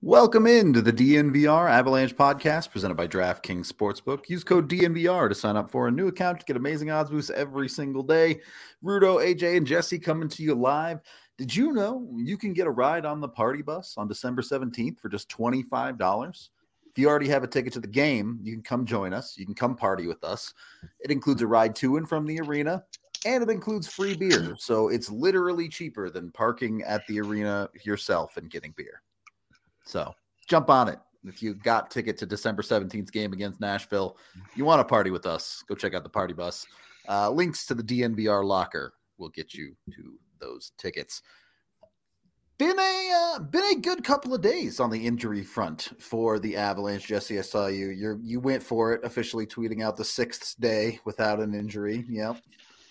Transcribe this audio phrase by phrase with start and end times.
[0.00, 4.28] Welcome into the DNVR Avalanche podcast presented by DraftKings Sportsbook.
[4.28, 7.32] Use code DNVR to sign up for a new account to get amazing odds boosts
[7.34, 8.40] every single day.
[8.84, 11.00] Rudo, AJ, and Jesse coming to you live.
[11.36, 15.00] Did you know you can get a ride on the party bus on December 17th
[15.00, 16.48] for just $25?
[16.86, 19.36] If you already have a ticket to the game, you can come join us.
[19.36, 20.54] You can come party with us.
[21.00, 22.84] It includes a ride to and from the arena,
[23.26, 24.54] and it includes free beer.
[24.60, 29.02] So it's literally cheaper than parking at the arena yourself and getting beer.
[29.88, 30.14] So
[30.46, 30.98] jump on it.
[31.24, 34.16] If you got ticket to December 17th game against Nashville,
[34.54, 36.66] you want to party with us, go check out the party bus.
[37.08, 41.22] Uh, links to the DNVR locker will get you to those tickets.
[42.58, 46.56] Been a uh, been a good couple of days on the injury front for the
[46.56, 47.06] Avalanche.
[47.06, 47.90] Jesse, I saw you.
[47.90, 52.04] You you went for it, officially tweeting out the sixth day without an injury.
[52.08, 52.42] Yep.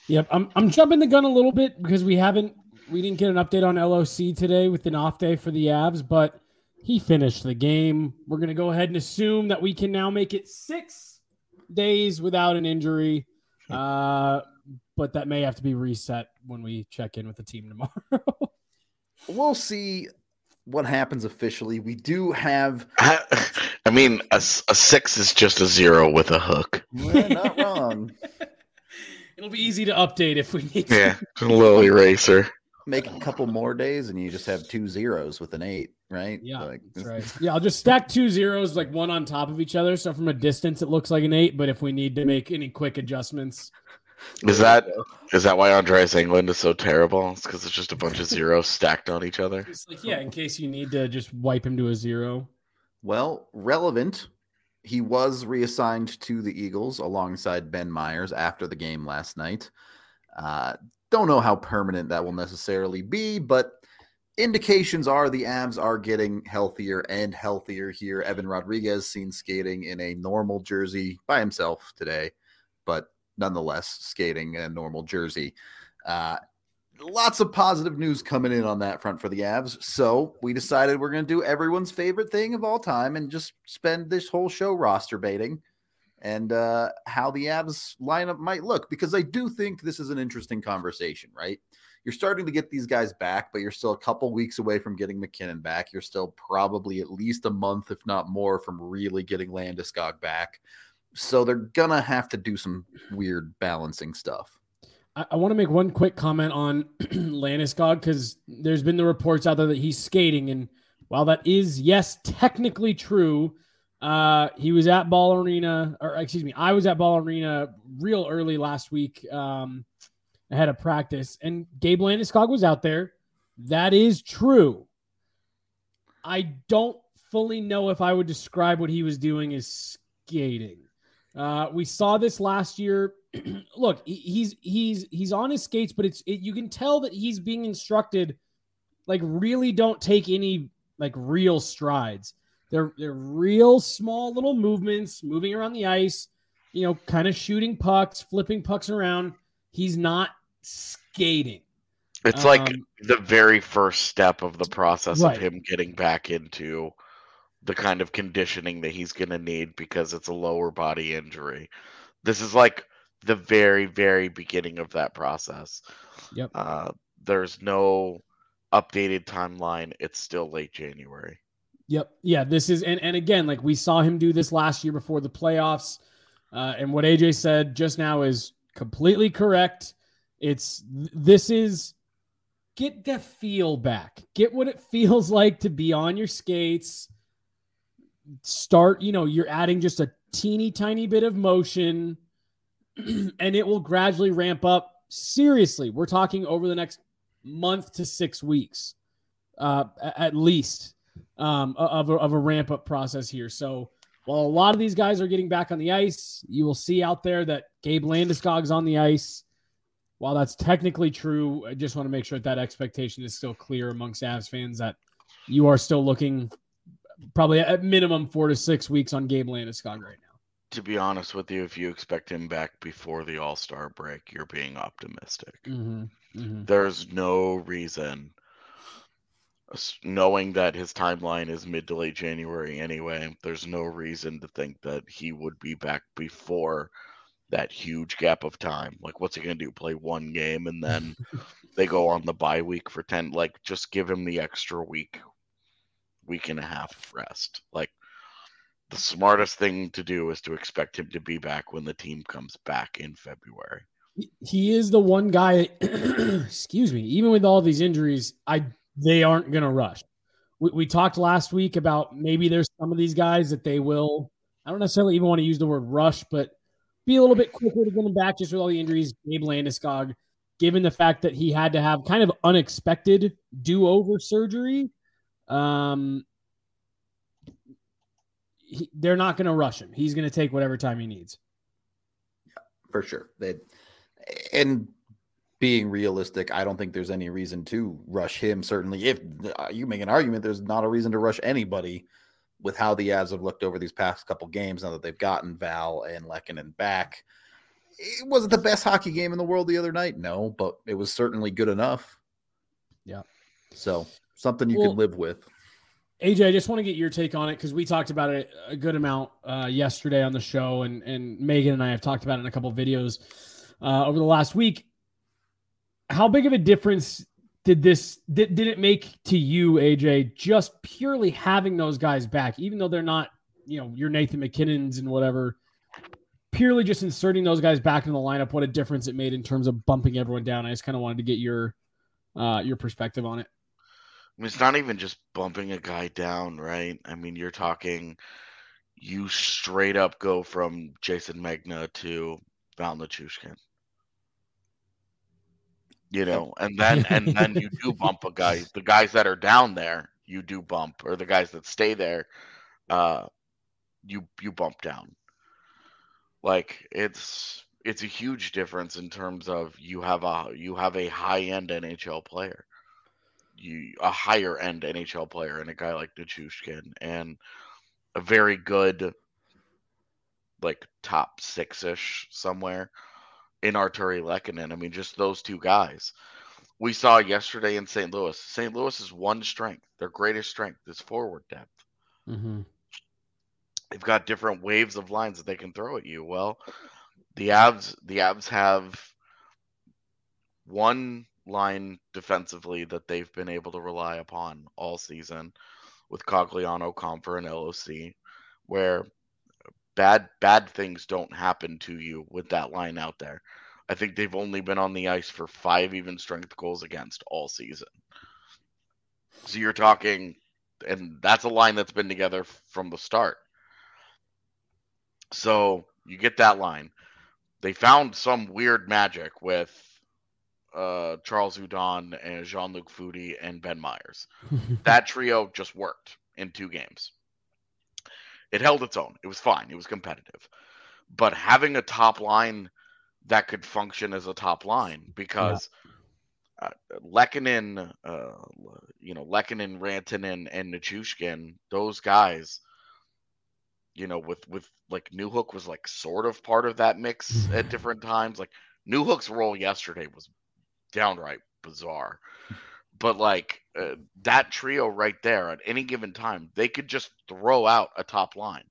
[0.08, 0.28] Yep.
[0.32, 2.56] I'm I'm jumping the gun a little bit because we haven't
[2.90, 6.08] we didn't get an update on LOC today with an off day for the Avs,
[6.08, 6.40] but
[6.82, 8.14] he finished the game.
[8.28, 11.20] We're going to go ahead and assume that we can now make it six
[11.74, 13.26] days without an injury.
[13.70, 14.42] Uh,
[14.96, 18.52] but that may have to be reset when we check in with the team tomorrow.
[19.28, 20.08] we'll see
[20.66, 21.80] what happens officially.
[21.80, 22.88] We do have.
[23.00, 24.42] I mean, a, a
[24.76, 26.86] six is just a zero with a hook.
[26.94, 28.12] We're not wrong.
[29.38, 30.96] It'll be easy to update if we need to.
[30.96, 32.50] Yeah, a little eraser
[32.88, 36.40] make a couple more days and you just have two zeros with an eight, right?
[36.42, 37.42] Yeah, like, that's right.
[37.42, 39.98] Yeah, I'll just stack two zeros like one on top of each other.
[39.98, 41.58] So from a distance, it looks like an eight.
[41.58, 43.72] But if we need to make any quick adjustments,
[44.44, 44.88] is that
[45.34, 47.32] is that why Andreas Englund is so terrible?
[47.32, 49.66] It's because it's just a bunch of zeros stacked on each other.
[49.68, 52.48] It's like yeah, in case you need to just wipe him to a zero.
[53.04, 54.28] Well, relevant.
[54.84, 59.70] He was reassigned to the Eagles alongside Ben Meyers after the game last night.
[60.38, 60.74] Uh,
[61.12, 63.77] don't know how permanent that will necessarily be, but
[64.38, 68.22] indications are the Avs are getting healthier and healthier here.
[68.22, 72.32] Evan Rodrigues seen skating in a normal jersey by himself today,
[72.86, 75.54] but nonetheless skating in a normal jersey.
[76.06, 76.38] Uh,
[77.00, 79.82] lots of positive news coming in on that front for the Avs.
[79.84, 83.54] So we decided we're going to do everyone's favorite thing of all time and just
[83.66, 85.62] spend this whole show roster baiting
[86.22, 90.18] and uh, how the Avs lineup might look because I do think this is an
[90.18, 91.60] interesting conversation, right?
[92.08, 94.96] You're starting to get these guys back, but you're still a couple weeks away from
[94.96, 95.92] getting MacKinnon back.
[95.92, 100.62] You're still probably at least a month, if not more, from really getting Landeskog back.
[101.16, 104.58] So they're gonna have to do some weird balancing stuff.
[105.18, 109.46] I, I want to make one quick comment on Landeskog because there's been the reports
[109.46, 110.70] out there that he's skating, and
[111.10, 113.54] while that is yes technically true,
[114.02, 117.68] uh, he was at Ball Arena, or excuse me, I was at Ball Arena
[118.00, 119.84] real early last week um,
[120.52, 123.14] ahead of practice, and Gabe Landeskog was out there.
[123.58, 124.86] That is true.
[126.24, 126.98] I don't
[127.32, 129.98] fully know if I would describe what he was doing as
[130.28, 130.80] skating.
[131.36, 133.14] Uh, we saw this last year.
[133.78, 137.40] Look, he's he's he's on his skates, but it's it, you can tell that he's
[137.40, 138.38] being instructed
[139.06, 140.70] like really don't take any
[141.00, 142.34] like real strides.
[142.70, 146.28] They're they're real small little movements, moving around the ice,
[146.74, 149.34] you know, kind of shooting pucks, flipping pucks around.
[149.72, 150.32] He's not
[150.62, 151.62] skating.
[152.26, 155.36] It's um, like the very first step of the process right.
[155.36, 156.92] of him getting back into
[157.64, 161.70] the kind of conditioning that he's going to need because it's a lower body injury.
[162.24, 162.86] This is like
[163.26, 165.82] the very, very beginning of that process.
[166.34, 166.52] Yep.
[166.56, 166.92] Uh,
[167.24, 168.20] there's no
[168.74, 169.94] updated timeline.
[170.00, 171.38] It's still late January.
[171.88, 172.12] Yep.
[172.22, 172.44] Yeah.
[172.44, 175.30] This is and and again, like we saw him do this last year before the
[175.30, 176.00] playoffs.
[176.52, 179.94] Uh, and what AJ said just now is completely correct.
[180.40, 181.94] It's this is
[182.76, 184.22] get the feel back.
[184.36, 187.10] Get what it feels like to be on your skates.
[188.42, 192.18] Start, you know, you're adding just a teeny tiny bit of motion
[192.98, 194.94] and it will gradually ramp up.
[195.10, 197.00] Seriously, we're talking over the next
[197.44, 198.96] month to 6 weeks
[199.58, 200.94] uh, at least
[201.38, 203.50] um, of, a, of a ramp up process here.
[203.50, 203.90] So
[204.26, 207.02] while a lot of these guys are getting back on the ice, you will see
[207.02, 209.44] out there that Gabe Landeskog's on the ice.
[210.20, 213.54] While that's technically true, I just want to make sure that that expectation is still
[213.54, 214.96] clear amongst Avs fans that
[215.48, 216.52] you are still looking
[217.36, 220.40] probably at minimum four to six weeks on Gabe Landeskog right now.
[220.72, 224.34] To be honest with you, if you expect him back before the All Star break,
[224.34, 225.56] you're being optimistic.
[225.66, 226.04] Mm-hmm.
[226.40, 226.66] Mm-hmm.
[226.66, 228.32] There's no reason,
[230.04, 234.82] knowing that his timeline is mid to late January anyway, there's no reason to think
[234.82, 236.92] that he would be back before
[237.50, 238.98] that huge gap of time.
[239.02, 239.72] Like, what's he going to do?
[239.72, 241.16] Play one game and then
[241.76, 243.32] they go on the bye week for 10?
[243.32, 245.20] Like, just give him the extra week,
[246.26, 247.62] week and a half of rest.
[247.72, 247.90] Like,
[248.90, 252.24] the smartest thing to do is to expect him to be back when the team
[252.28, 253.82] comes back in February.
[254.40, 258.66] He is the one guy, excuse me, even with all these injuries, I
[258.98, 260.04] they aren't going to rush.
[260.60, 264.32] We, we talked last week about maybe there's some of these guys that they will,
[264.66, 266.50] I don't necessarily even want to use the word rush, but
[267.08, 269.14] be a little bit quicker to get him back just with all the injuries.
[269.28, 270.14] Gabe Landeskog,
[270.60, 274.92] given the fact that he had to have kind of unexpected do over surgery,
[275.48, 276.26] um,
[278.58, 279.92] he, they're not going to rush him.
[279.94, 281.40] He's going to take whatever time he needs.
[282.46, 282.62] Yeah,
[282.92, 283.30] for sure.
[283.40, 283.56] They,
[284.52, 284.90] and
[285.60, 288.62] being realistic, I don't think there's any reason to rush him.
[288.62, 289.22] Certainly, if
[289.58, 292.06] uh, you make an argument, there's not a reason to rush anybody
[292.62, 295.56] with how the Avs have looked over these past couple games now that they've gotten
[295.56, 297.24] Val and Lehkonen back.
[298.00, 300.94] It wasn't the best hockey game in the world the other night, no, but it
[300.94, 302.20] was certainly good enough.
[303.06, 303.22] Yeah.
[303.74, 305.48] So something you well, can live with.
[306.24, 308.50] AJ, I just want to get your take on it because we talked about it
[308.68, 312.24] a good amount uh, yesterday on the show, and and Megan and I have talked
[312.24, 313.20] about it in a couple videos
[313.82, 314.86] uh, over the last week.
[316.10, 317.26] How big of a difference
[317.68, 322.58] did this did, did it make to you aj just purely having those guys back
[322.58, 323.30] even though they're not
[323.66, 325.58] you know your nathan mackinnons and whatever
[326.58, 329.44] purely just inserting those guys back in the lineup what a difference it made in
[329.44, 330.66] terms of bumping everyone down.
[330.66, 331.76] I just kind of wanted to get your
[332.36, 333.48] uh your perspective on it.
[333.48, 337.00] I mean, it's not even just bumping a guy down right?
[337.06, 338.18] I mean you're talking
[338.96, 342.42] you straight up go from jayson megna to
[342.78, 343.56] val Nichushkin
[346.10, 348.62] you know, and then and then you do bump a guy.
[348.74, 352.28] The guys that are down there, you do bump, or the guys that stay there,
[352.90, 353.28] uh,
[354.06, 355.16] you you bump down.
[356.44, 361.08] Like it's it's a huge difference in terms of you have a you have a
[361.08, 362.66] high end NHL player,
[363.58, 367.38] you a higher end NHL player, and a guy like Nichushkin, and
[368.16, 369.14] a very good,
[370.62, 372.92] like top six ish somewhere
[373.68, 374.72] in Artturi Lehkonen.
[374.72, 376.14] I mean, just those two guys.
[376.80, 378.14] We saw yesterday in St.
[378.14, 378.40] Louis.
[378.40, 378.74] St.
[378.74, 379.86] Louis is one strength.
[380.00, 381.70] Their greatest strength is forward depth.
[382.30, 382.62] Mm-hmm.
[383.90, 386.24] They've got different waves of lines that they can throw at you.
[386.24, 386.58] Well,
[387.36, 389.02] the Avs, the Avs have
[390.66, 395.54] one line defensively that they've been able to rely upon all season
[396.10, 398.14] with Cogliano, Compher, and LOC,
[398.66, 399.06] where
[399.98, 403.42] bad bad things don't happen to you with that line out there.
[403.90, 407.48] I think they've only been on the ice for five even strength goals against all
[407.48, 407.88] season.
[409.46, 410.36] So you're talking,
[410.88, 413.38] and that's a line that's been together from the start.
[415.34, 416.92] So you get that line.
[417.62, 419.72] They found some weird magic with
[420.76, 424.28] uh, Charles Hudon and Jean Luc Foudy and Ben Meyers.
[424.84, 427.12] that trio just worked in two games.
[428.52, 429.16] It held its own.
[429.24, 429.68] It was fine.
[429.70, 430.48] It was competitive.
[431.16, 432.70] But having a top line
[433.28, 435.70] that could function as a top line because
[436.62, 436.70] yeah.
[436.70, 438.32] uh, Lehkonen, uh,
[439.00, 442.62] you know, Lehkonen, Rantanen, and Nichushkin, those guys,
[443.96, 447.70] you know, with with like Newhook was like sort of part of that mix at
[447.70, 448.40] different times.
[448.40, 448.52] Like
[448.90, 450.30] Newhook's role yesterday was
[450.94, 452.20] downright bizarre
[453.00, 457.66] but like uh, that trio right there at any given time, they could just throw
[457.66, 458.64] out a top line,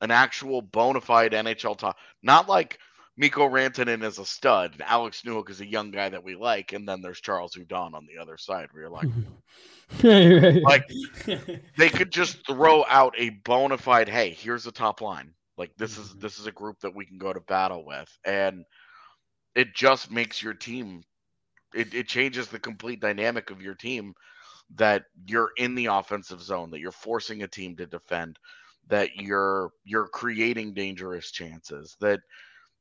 [0.00, 2.78] an actual bona fide NHL top, not like
[3.16, 6.72] Mikko Rantanen is a stud and Alex Newhook is a young guy that we like,
[6.72, 9.08] and then there's Charles Hudon on the other side where you're like,
[10.64, 10.90] like
[11.76, 15.32] they could just throw out a bona fide, hey, here's a top line.
[15.56, 16.20] Like this is mm-hmm.
[16.20, 18.64] this is a group that we can go to battle with, and
[19.54, 21.04] it just makes your team
[21.74, 24.14] it, it changes the complete dynamic of your team
[24.76, 28.38] that you're in the offensive zone, that you're forcing a team to defend,
[28.88, 32.20] that you're you're creating dangerous chances, that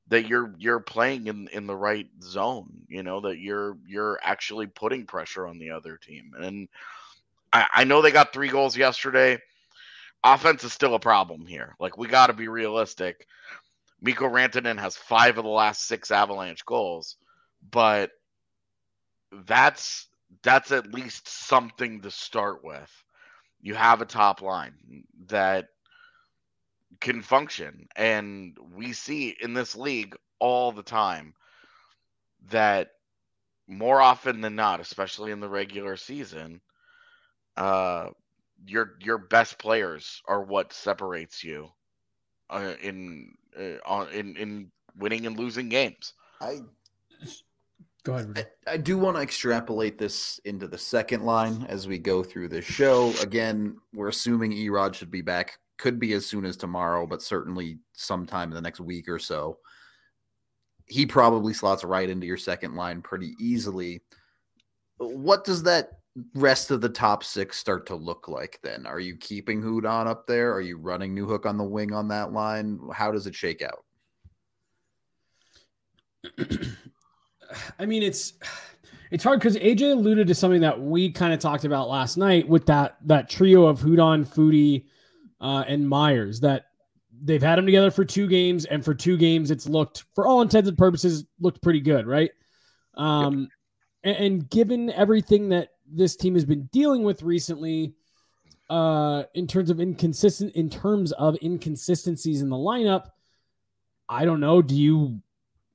[0.07, 4.67] that you're you're playing in in the right zone, you know, that you're you're actually
[4.67, 6.31] putting pressure on the other team.
[6.39, 6.67] And
[7.51, 9.37] I, I know they got three goals yesterday.
[10.23, 11.75] Offense is still a problem here.
[11.79, 13.27] Like we got to be realistic.
[14.01, 17.15] Mikko Rantanen has five of the last six Avalanche goals,
[17.71, 18.11] but
[19.45, 20.07] that's
[20.43, 23.03] that's at least something to start with.
[23.61, 25.69] You have a top line that
[26.99, 31.33] can function, and we see in this league all the time
[32.49, 32.91] that
[33.67, 36.61] more often than not, especially in the regular season,
[37.57, 38.09] uh,
[38.65, 41.69] your your best players are what separates you
[42.49, 46.13] uh, in uh, in in winning and losing games.
[46.41, 46.61] I
[48.03, 48.47] go ahead.
[48.67, 52.49] I, I do want to extrapolate this into the second line as we go through
[52.49, 53.13] this show.
[53.21, 55.57] Again, we're assuming Erod should be back.
[55.77, 59.57] Could be as soon as tomorrow, but certainly sometime in the next week or so.
[60.87, 64.01] He probably slots right into your second line pretty easily.
[64.97, 65.99] What does that
[66.35, 68.85] rest of the top six start to look like then?
[68.85, 70.53] Are you keeping Hudon up there?
[70.53, 72.79] Are you running Newhook on the wing on that line?
[72.93, 73.83] How does it shake out?
[77.79, 78.33] I mean, it's
[79.11, 82.47] it's hard because AJ alluded to something that we kind of talked about last night
[82.47, 84.85] with that that trio of Hudon, Foudy,
[85.39, 86.39] uh, and Meyers.
[86.39, 86.65] That
[87.21, 90.41] they've had them together for two games, and for two games, it's looked, for all
[90.41, 92.31] intents and purposes, looked pretty good, right?
[92.95, 93.49] Um,
[94.03, 94.17] yep.
[94.17, 97.93] and, and given everything that this team has been dealing with recently
[98.69, 103.07] uh in terms of inconsistent in terms of inconsistencies in the lineup
[104.07, 105.21] i don't know do you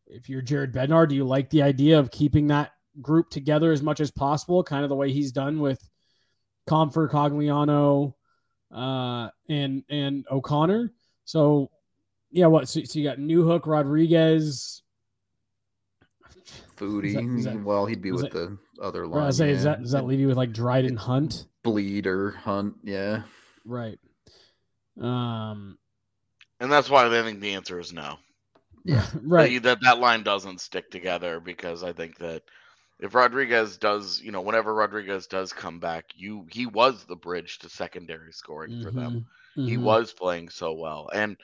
[0.08, 3.82] if you're jared bednar do you like the idea of keeping that group together as
[3.82, 5.88] much as possible kind of the way he's done with
[6.68, 8.14] Compher, Cogliano,
[8.70, 10.92] uh, and and O'Connor.
[11.24, 11.70] So,
[12.30, 12.68] yeah, what?
[12.68, 14.82] So, so you got Newhook, Rodrigues,
[16.76, 17.06] Foudy.
[17.06, 19.26] Is that, is that, well, he'd be with that, the other line.
[19.26, 19.54] I say, yeah.
[19.54, 21.46] does that does that leave you with like Dryden Hunt?
[21.64, 23.22] Bleeder Hunt, yeah.
[23.64, 23.98] Right.
[25.00, 25.78] Um
[26.60, 28.18] and that's why I think the answer is no.
[28.88, 29.04] Yeah.
[29.22, 29.62] right.
[29.62, 32.42] That, that line doesn't stick together because I think that
[32.98, 37.58] if Rodrigues does, you know, whenever Rodrigues does come back, you he was the bridge
[37.60, 38.82] to secondary scoring mm-hmm.
[38.82, 39.26] for them.
[39.56, 39.68] Mm-hmm.
[39.68, 41.10] He was playing so well.
[41.12, 41.36] And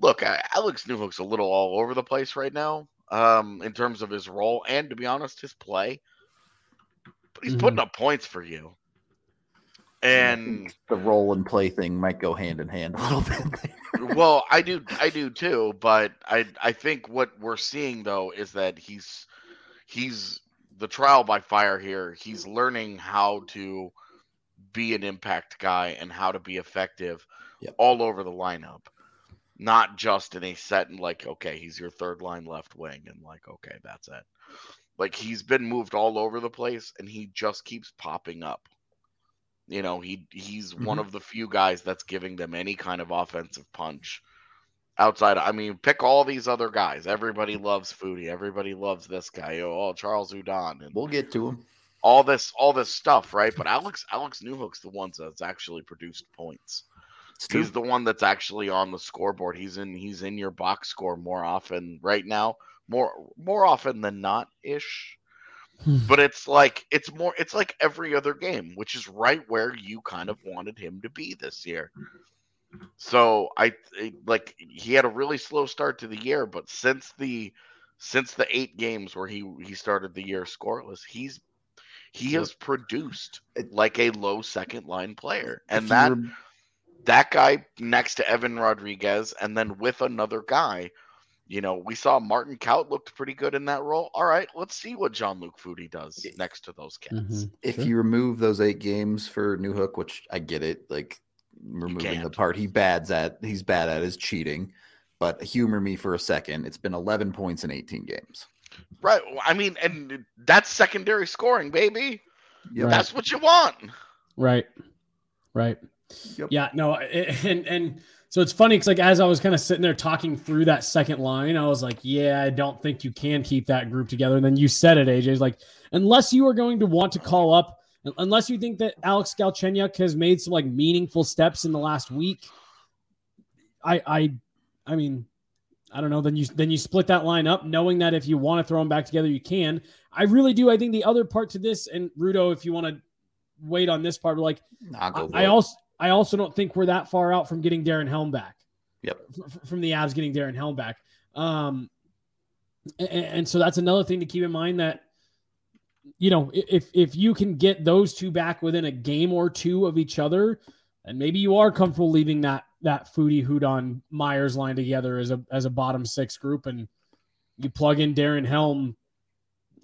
[0.00, 4.10] look, Alex Newhook's a little all over the place right now um, in terms of
[4.10, 6.00] his role and, to be honest, his play.
[7.34, 7.60] But he's mm-hmm.
[7.60, 8.74] putting up points for you.
[10.02, 13.70] And the role and play thing might go hand in hand a little bit.
[14.16, 15.74] well, I do, I do too.
[15.80, 19.26] But I, I think what we're seeing though is that he's,
[19.86, 20.40] he's
[20.78, 22.16] the trial by fire here.
[22.18, 23.92] He's learning how to
[24.72, 27.24] be an impact guy and how to be effective
[27.60, 27.74] yep.
[27.78, 28.86] all over the lineup
[29.58, 33.22] not just in a set and like okay he's your third line left wing and
[33.22, 34.24] like okay that's it
[34.98, 38.68] like he's been moved all over the place and he just keeps popping up
[39.68, 40.84] you know he he's mm-hmm.
[40.84, 44.22] one of the few guys that's giving them any kind of offensive punch
[44.98, 48.28] outside i mean pick all these other guys everybody loves Foudy.
[48.28, 51.64] everybody loves this guy oh charles Hudon and we'll get to him
[52.02, 56.24] all this all this stuff right but alex alex newhook's the ones that's actually produced
[56.36, 56.84] points
[57.50, 59.56] He's the one that's actually on the scoreboard.
[59.56, 62.56] He's in he's in your box score more often right now,
[62.88, 65.18] more more often than not ish.
[65.84, 65.98] Hmm.
[66.06, 70.00] but it's like it's more it's like every other game, which is right where you
[70.02, 71.90] kind of wanted him to be this year.
[72.96, 73.72] So I
[74.26, 77.52] like he had a really slow start to the year, but since the
[77.98, 81.40] since the eight games where he he started the year scoreless, he's
[82.12, 86.12] he has produced like a low second line player, and that
[87.04, 90.90] that guy next to Evan Rodrigues, and then with another guy.
[91.52, 94.10] You know, we saw Martin Kaut looked pretty good in that role.
[94.14, 97.14] All right, let's see what Jean-Luc Foudy does next to those cats.
[97.14, 97.54] Mm-hmm.
[97.60, 97.84] If sure.
[97.84, 101.20] you remove those eight games for Newhook, which I get it, like
[101.62, 104.72] removing the part he bad's at, he's bad at is cheating.
[105.18, 106.64] But humor me for a second.
[106.64, 108.46] It's been 11 points in 18 games.
[109.02, 109.20] Right.
[109.44, 112.22] I mean, and that's secondary scoring, baby.
[112.72, 112.88] Yep.
[112.88, 113.76] That's what you want.
[114.38, 114.64] Right.
[115.52, 115.76] Right.
[116.38, 116.48] Yep.
[116.50, 118.00] Yeah, no, and and
[118.32, 120.84] so it's funny because like as I was kind of sitting there talking through that
[120.84, 124.36] second line, I was like, yeah, I don't think you can keep that group together.
[124.36, 125.58] And then you said it, AJ, like
[125.92, 127.78] unless you are going to want to call up,
[128.16, 132.10] unless you think that Alex Galchenyuk has made some like meaningful steps in the last
[132.10, 132.46] week,
[133.84, 134.34] I I
[134.86, 135.26] I mean.
[135.94, 136.22] I don't know.
[136.22, 138.78] Then you then you split that line up, knowing that if you want to throw
[138.78, 139.82] them back together, you can.
[140.10, 140.70] I really do.
[140.70, 142.96] I think the other part to this, and Rudo, if you want to
[143.60, 144.62] wait on this part, like
[144.98, 148.32] I, I also I also don't think we're that far out from getting Darren Helm
[148.32, 148.56] back.
[149.02, 149.20] Yep.
[149.46, 150.96] F- from the Avs getting Darren Helm back.
[151.34, 151.88] Um,
[152.98, 155.02] and, and, so that's another thing to keep in mind that
[156.18, 159.86] you know, if if you can get those two back within a game or two
[159.86, 160.58] of each other,
[161.04, 165.40] and maybe you are comfortable leaving that that Foudy Hudon Meyers line together as a
[165.52, 166.88] as a bottom six group, and
[167.58, 168.96] you plug in Darren Helm,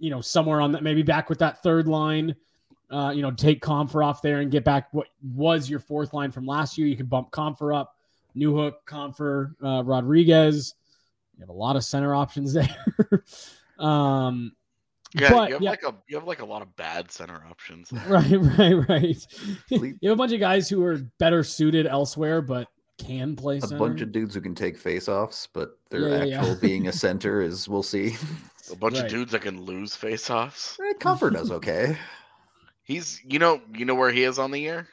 [0.00, 2.34] you know, somewhere on that, maybe back with that third line.
[2.90, 6.33] Uh, you know, take Compher off there and get back what was your fourth line
[6.33, 6.87] from last year.
[6.87, 7.97] You can bump Compher up,
[8.37, 10.75] Newhook, Compher, uh, Rodrigues.
[11.37, 13.25] You have a lot of center options there.
[13.78, 14.52] um,
[15.14, 15.71] yeah, but, you have yeah.
[15.71, 17.92] like a you have like a lot of bad center options.
[18.09, 19.26] Right, right, right.
[19.68, 22.68] you have a bunch of guys who are better suited elsewhere, but
[22.99, 23.61] can play.
[23.62, 26.61] A bunch of dudes who can take faceoffs, but their yeah, actual yeah.
[26.61, 28.16] being a center is we'll see.
[28.71, 29.04] A bunch right.
[29.04, 30.78] of dudes that can lose faceoffs.
[30.80, 31.97] Eh, Compher does okay.
[32.88, 34.88] He's you know you know where he is on the year.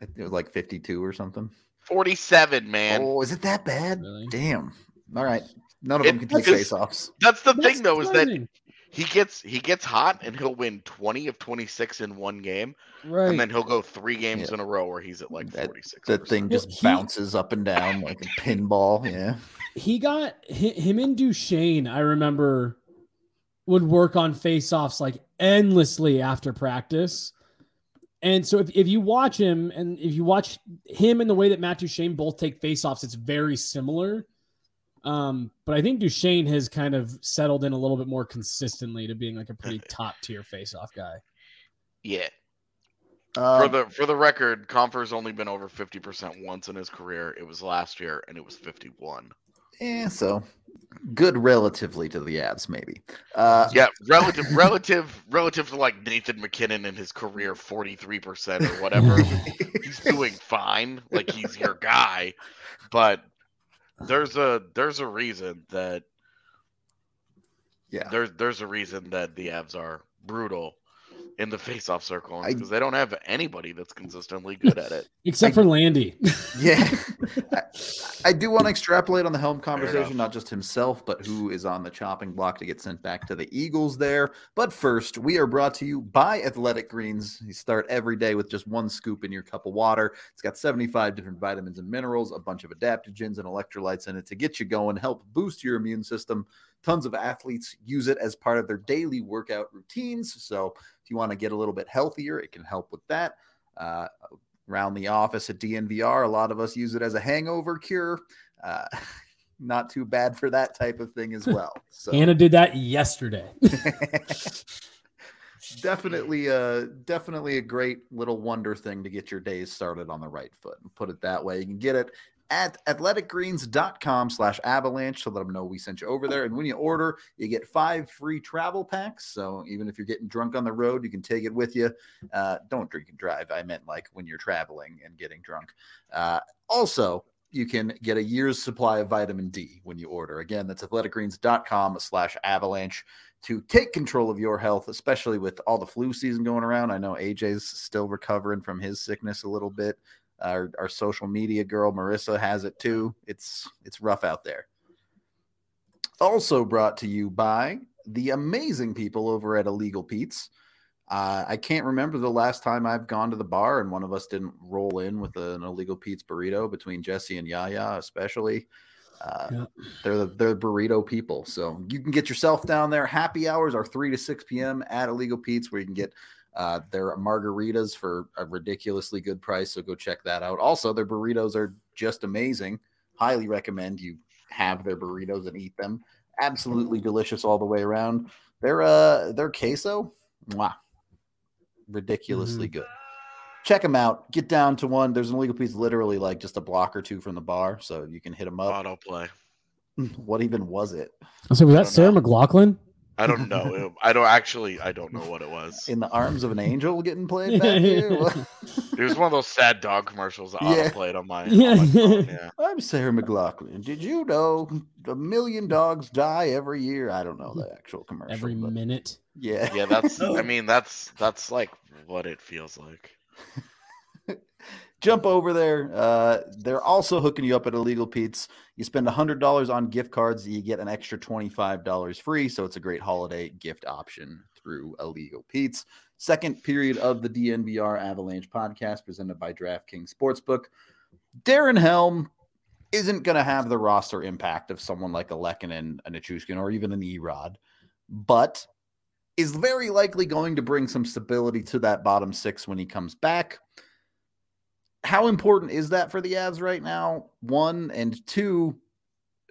[0.00, 1.50] It was like fifty two or something.
[1.80, 3.02] Forty seven, man.
[3.04, 4.00] Oh, is it that bad?
[4.00, 4.26] Really?
[4.30, 4.72] Damn.
[5.14, 5.42] All right.
[5.82, 7.10] None of it, them can take faceoffs.
[7.20, 8.48] That's the that's thing, though, is that
[8.94, 12.74] he gets he gets hot and he'll win 20 of 26 in one game
[13.04, 14.54] right and then he'll go three games yeah.
[14.54, 17.64] in a row where he's at like 46 that, thing just he, bounces up and
[17.64, 19.34] down like a pinball yeah
[19.74, 22.78] he got him and duchene i remember
[23.66, 27.32] would work on face-offs like endlessly after practice
[28.22, 31.48] and so if, if you watch him and if you watch him and the way
[31.48, 34.26] that matt duchene both take face-offs it's very similar
[35.04, 39.06] um, but I think Duchene has kind of settled in a little bit more consistently
[39.06, 41.16] to being like a pretty top tier face off guy.
[42.02, 42.28] Yeah.
[43.36, 46.88] Um, for the for the record, Compher's only been over fifty percent once in his
[46.88, 47.34] career.
[47.38, 49.30] It was last year, and it was fifty one.
[49.80, 50.42] Yeah, so
[51.12, 53.02] good relatively to the Avs, maybe.
[53.34, 58.64] Uh, yeah, relative, relative, relative to like Nathan MacKinnon in his career, forty three percent
[58.64, 59.22] or whatever.
[59.82, 62.34] he's doing fine, like he's your guy,
[62.90, 63.22] but
[64.00, 66.02] there's a there's a reason that
[67.90, 70.76] yeah there's there's a reason that the Avs are brutal
[71.38, 75.52] in the face-off circle because they don't have anybody that's consistently good at it except
[75.52, 76.16] I, for Landy.
[76.58, 76.88] yeah,
[77.52, 77.62] I,
[78.26, 81.64] I, do want to extrapolate on the Helm conversation, not just himself, but who is
[81.64, 83.98] on the chopping block to get sent back to the Eagles.
[83.98, 87.42] There, but first, we are brought to you by Athletic Greens.
[87.44, 90.14] You start every day with just one scoop in your cup of water.
[90.32, 94.26] It's got 75 different vitamins and minerals, a bunch of adaptogens and electrolytes in it
[94.26, 96.46] to get you going, help boost your immune system.
[96.84, 100.42] Tons of athletes use it as part of their daily workout routines.
[100.42, 103.36] So if you want to get a little bit healthier, it can help with that.
[103.76, 104.08] Uh,
[104.68, 108.20] around the office at DNVR, a lot of us use it as a hangover cure.
[108.62, 108.84] Uh,
[109.60, 111.72] not too bad for that type of thing as well.
[111.90, 113.50] So Anna did that yesterday.
[115.80, 120.28] definitely a definitely a great little wonder thing to get your days started on the
[120.28, 120.76] right foot.
[120.82, 121.60] and Put it that way.
[121.60, 122.10] You can get it
[122.50, 126.44] at athleticgreens.com slash avalanche to let them know we sent you over there.
[126.44, 129.26] And when you order, you get five free travel packs.
[129.26, 131.90] So even if you're getting drunk on the road, you can take it with you.
[132.32, 133.50] Uh, don't drink and drive.
[133.50, 135.72] I meant like when you're traveling and getting drunk.
[136.12, 140.40] Uh, also, you can get a year's supply of vitamin D when you order.
[140.40, 143.04] Again, that's athleticgreens.com slash avalanche
[143.44, 146.90] to take control of your health, especially with all the flu season going around.
[146.90, 149.98] I know AJ's still recovering from his sickness a little bit.
[150.42, 153.14] Our, our social media girl Marissa has it too.
[153.26, 154.66] It's it's rough out there.
[156.20, 160.50] Also brought to you by the amazing people over at Illegal Pete's.
[161.08, 164.12] Uh, I can't remember the last time I've gone to the bar and one of
[164.12, 168.66] us didn't roll in with an Illegal Pete's burrito between Jesse and Yaya, especially.
[169.20, 169.64] Uh, yeah.
[170.02, 173.06] They're the they're burrito people, so you can get yourself down there.
[173.06, 174.84] Happy hours are three to six p.m.
[174.90, 176.12] at Illegal Pete's, where you can get
[176.56, 180.58] uh, their margaritas for a ridiculously good price, so go check that out.
[180.58, 182.78] Also, their burritos are just amazing.
[183.16, 184.16] Highly recommend you
[184.50, 186.02] have their burritos and eat them.
[186.40, 188.30] Absolutely delicious all the way around.
[188.60, 190.12] Their uh their queso,
[190.50, 190.74] mwah,
[191.88, 192.78] ridiculously mm-hmm.
[192.80, 192.86] good.
[193.64, 194.30] Check them out.
[194.30, 195.12] Get down to one.
[195.12, 198.06] There's an illegal pete's literally like just a block or two from the bar, so
[198.10, 198.74] you can hit them up.
[198.74, 199.28] Auto play.
[200.16, 201.12] what even was it?
[201.50, 202.20] I So was that Sarah know.
[202.20, 202.76] McLachlan?
[203.16, 203.94] I don't know.
[204.02, 204.80] I don't actually.
[204.80, 205.88] I don't know what it was.
[205.88, 208.08] In the arms of an angel, getting played back here.
[208.12, 210.90] it was one of those sad dog commercials that yeah.
[210.90, 211.46] played on my.
[211.46, 211.70] Yeah.
[211.70, 212.50] On my phone, yeah.
[212.58, 213.84] I'm Sarah McLachlan.
[213.84, 214.68] Did you know
[215.06, 217.10] a million dogs die every year?
[217.10, 218.32] I don't know the actual commercial.
[218.32, 218.72] Every but...
[218.72, 219.18] minute.
[219.38, 219.72] Yeah.
[219.74, 219.86] Yeah.
[219.86, 220.20] That's.
[220.24, 220.38] Oh.
[220.38, 221.70] I mean, that's that's like
[222.06, 223.10] what it feels like
[225.04, 225.90] jump over there.
[225.92, 228.48] Uh, they're also hooking you up at Illegal Pete's.
[228.76, 232.48] You spend $100 on gift cards, you get an extra $25 free.
[232.48, 235.84] So it's a great holiday gift option through Illegal Pete's.
[236.16, 240.64] Second period of the DNVR Avalanche podcast presented by DraftKings Sportsbook.
[241.42, 242.30] Darren Helm
[242.92, 246.70] isn't going to have the roster impact of someone like a Lehkonen, a Nichushkin, or
[246.70, 247.56] even an Erod.
[248.08, 248.66] But
[249.36, 253.14] is very likely going to bring some stability to that bottom six when he comes
[253.14, 253.58] back.
[255.04, 257.26] How important is that for the Avs right now?
[257.40, 258.74] One and two,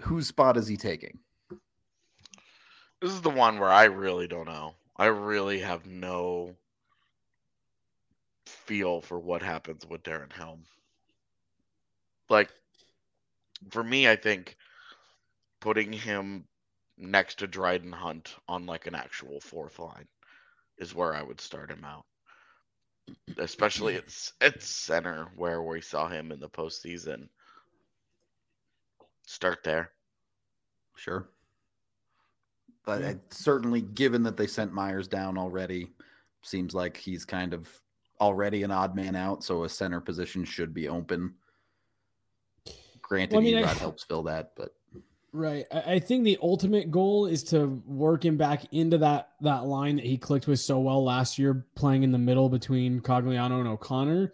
[0.01, 1.19] whose spot is he taking?
[2.99, 4.73] This is the one where I really don't know.
[4.97, 6.55] I really have no
[8.45, 10.63] feel for what happens with Darren Helm.
[12.29, 12.49] Like,
[13.69, 14.57] for me, I think
[15.59, 16.45] putting him
[16.97, 20.07] next to Dryden Hunt on like an actual fourth line
[20.77, 22.05] is where I would start him out.
[23.37, 27.27] Especially at, at center where we saw him in the postseason.
[29.25, 29.91] Start there.
[30.95, 31.27] Sure.
[32.85, 33.13] But yeah.
[33.29, 35.89] certainly, given that they sent Meyers down already,
[36.41, 37.69] seems like he's kind of
[38.19, 39.43] already an odd man out.
[39.43, 41.33] So a center position should be open.
[43.01, 44.73] Granted, well, I mean, helps fill that, but
[45.35, 45.65] Right.
[45.71, 50.05] I think the ultimate goal is to work him back into that that line that
[50.05, 54.31] he clicked with so well last year, playing in the middle between Cogliano and O'Connor.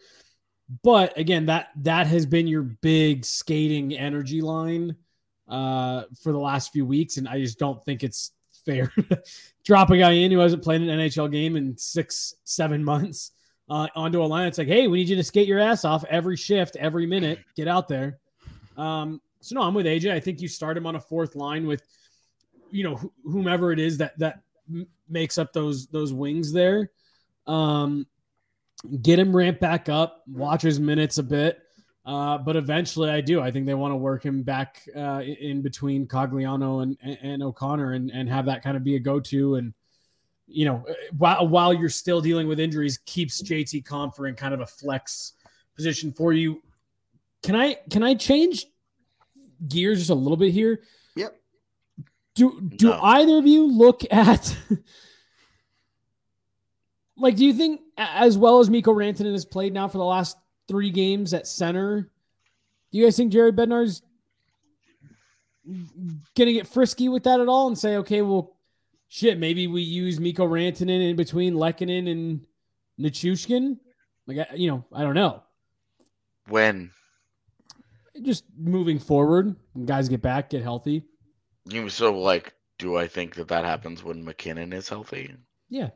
[0.83, 4.97] But again, that that has been your big skating energy line
[5.47, 8.33] uh, for the last few weeks, and I just don't think it's
[8.65, 8.91] fair
[9.69, 13.31] drop a guy in who hasn't played an NHL game in six, seven months
[13.69, 14.47] uh, onto a line.
[14.47, 17.39] It's like, hey, we need you to skate your ass off every shift, every minute.
[17.55, 18.17] Get out there.
[18.77, 20.11] Um, so no, I'm with AJ.
[20.11, 21.83] I think you start him on a fourth line with,
[22.71, 26.91] you know, wh- whomever it is that that m- makes up those those wings there.
[27.47, 28.05] Um,
[29.01, 31.59] get him ramped back up, watch his minutes a bit.
[32.05, 33.41] Uh, but eventually, I do.
[33.41, 37.93] I think they want to work him back uh, in between Cogliano and, and, O'Connor,
[37.93, 39.55] and, and have that kind of be a go-to.
[39.55, 39.73] And
[40.47, 40.85] you know,
[41.17, 45.33] while while you're still dealing with injuries, keeps JT Compher in kind of a flex
[45.75, 46.61] position for you.
[47.43, 48.65] Can I can I change
[49.67, 50.81] gears just a little bit here.
[51.15, 51.35] Yep.
[52.35, 52.99] Do do no.
[53.01, 54.55] either of you look at
[57.17, 60.37] like do you think as well as Mikko Rantanen has played now for the last
[60.67, 62.09] three games at center,
[62.91, 64.01] do you guys think Jared Bednar's
[66.35, 68.55] gonna get frisky with that at all and say, okay, well
[69.09, 72.45] shit, maybe we use Mikko Rantanen in between Lehkonen and
[72.99, 73.77] Nichushkin?
[74.27, 75.43] Like you know, I don't know.
[76.47, 76.91] When
[78.19, 79.55] just moving forward,
[79.85, 81.05] guys get back, get healthy.
[81.65, 85.35] You so like, do I think that that happens when MacKinnon is healthy?
[85.69, 85.89] Yeah.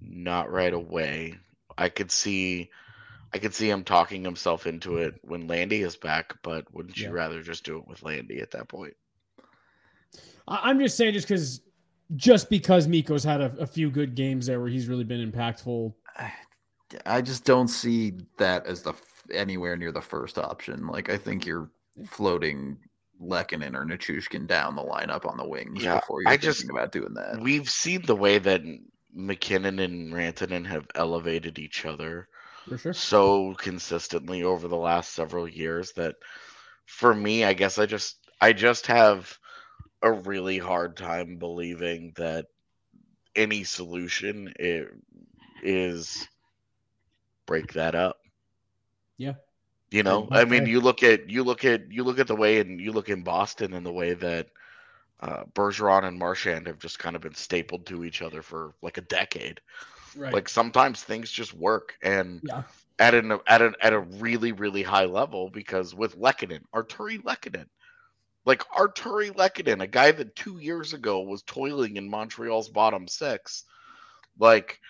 [0.00, 1.38] Not right away.
[1.76, 2.70] I could see,
[3.34, 6.34] I could see him talking himself into it when Landy is back.
[6.42, 8.94] But wouldn't you rather just do it with Landy at that point?
[10.48, 11.60] I'm just saying, just because,
[12.14, 15.92] just because Mikko's had a, a few good games there where he's really been impactful.
[17.04, 18.94] I just don't see that as the
[19.32, 20.86] anywhere near the first option.
[20.86, 21.70] Like I think you're
[22.06, 22.78] floating
[23.20, 26.70] Lehkonen or Nichushkin down the lineup on the wings yeah, before you're I thinking just,
[26.70, 27.40] about doing that.
[27.40, 28.62] We've seen the way that
[29.14, 32.28] MacKinnon and Rantanen have elevated each other
[32.76, 32.92] sure.
[32.92, 36.16] so consistently over the last several years that
[36.84, 39.38] for me, I guess I just I just have
[40.02, 42.46] a really hard time believing that
[43.34, 44.52] any solution
[45.62, 46.28] is
[47.46, 48.18] break that up.
[49.18, 49.34] Yeah.
[49.90, 52.58] You know, I mean, you look at you look at you look at the way
[52.58, 54.48] and you look in Boston and the way that
[55.20, 58.98] uh, Bergeron and Marchand have just kind of been stapled to each other for like
[58.98, 59.60] a decade.
[60.16, 60.32] Right.
[60.32, 62.62] Like sometimes things just work, and yeah.
[62.98, 67.66] at an at an at a really really high level because with Lehkonen, Artturi Lehkonen,
[68.44, 73.64] like Artturi Lehkonen, a guy that two years ago was toiling in Montreal's bottom six,
[74.38, 74.80] like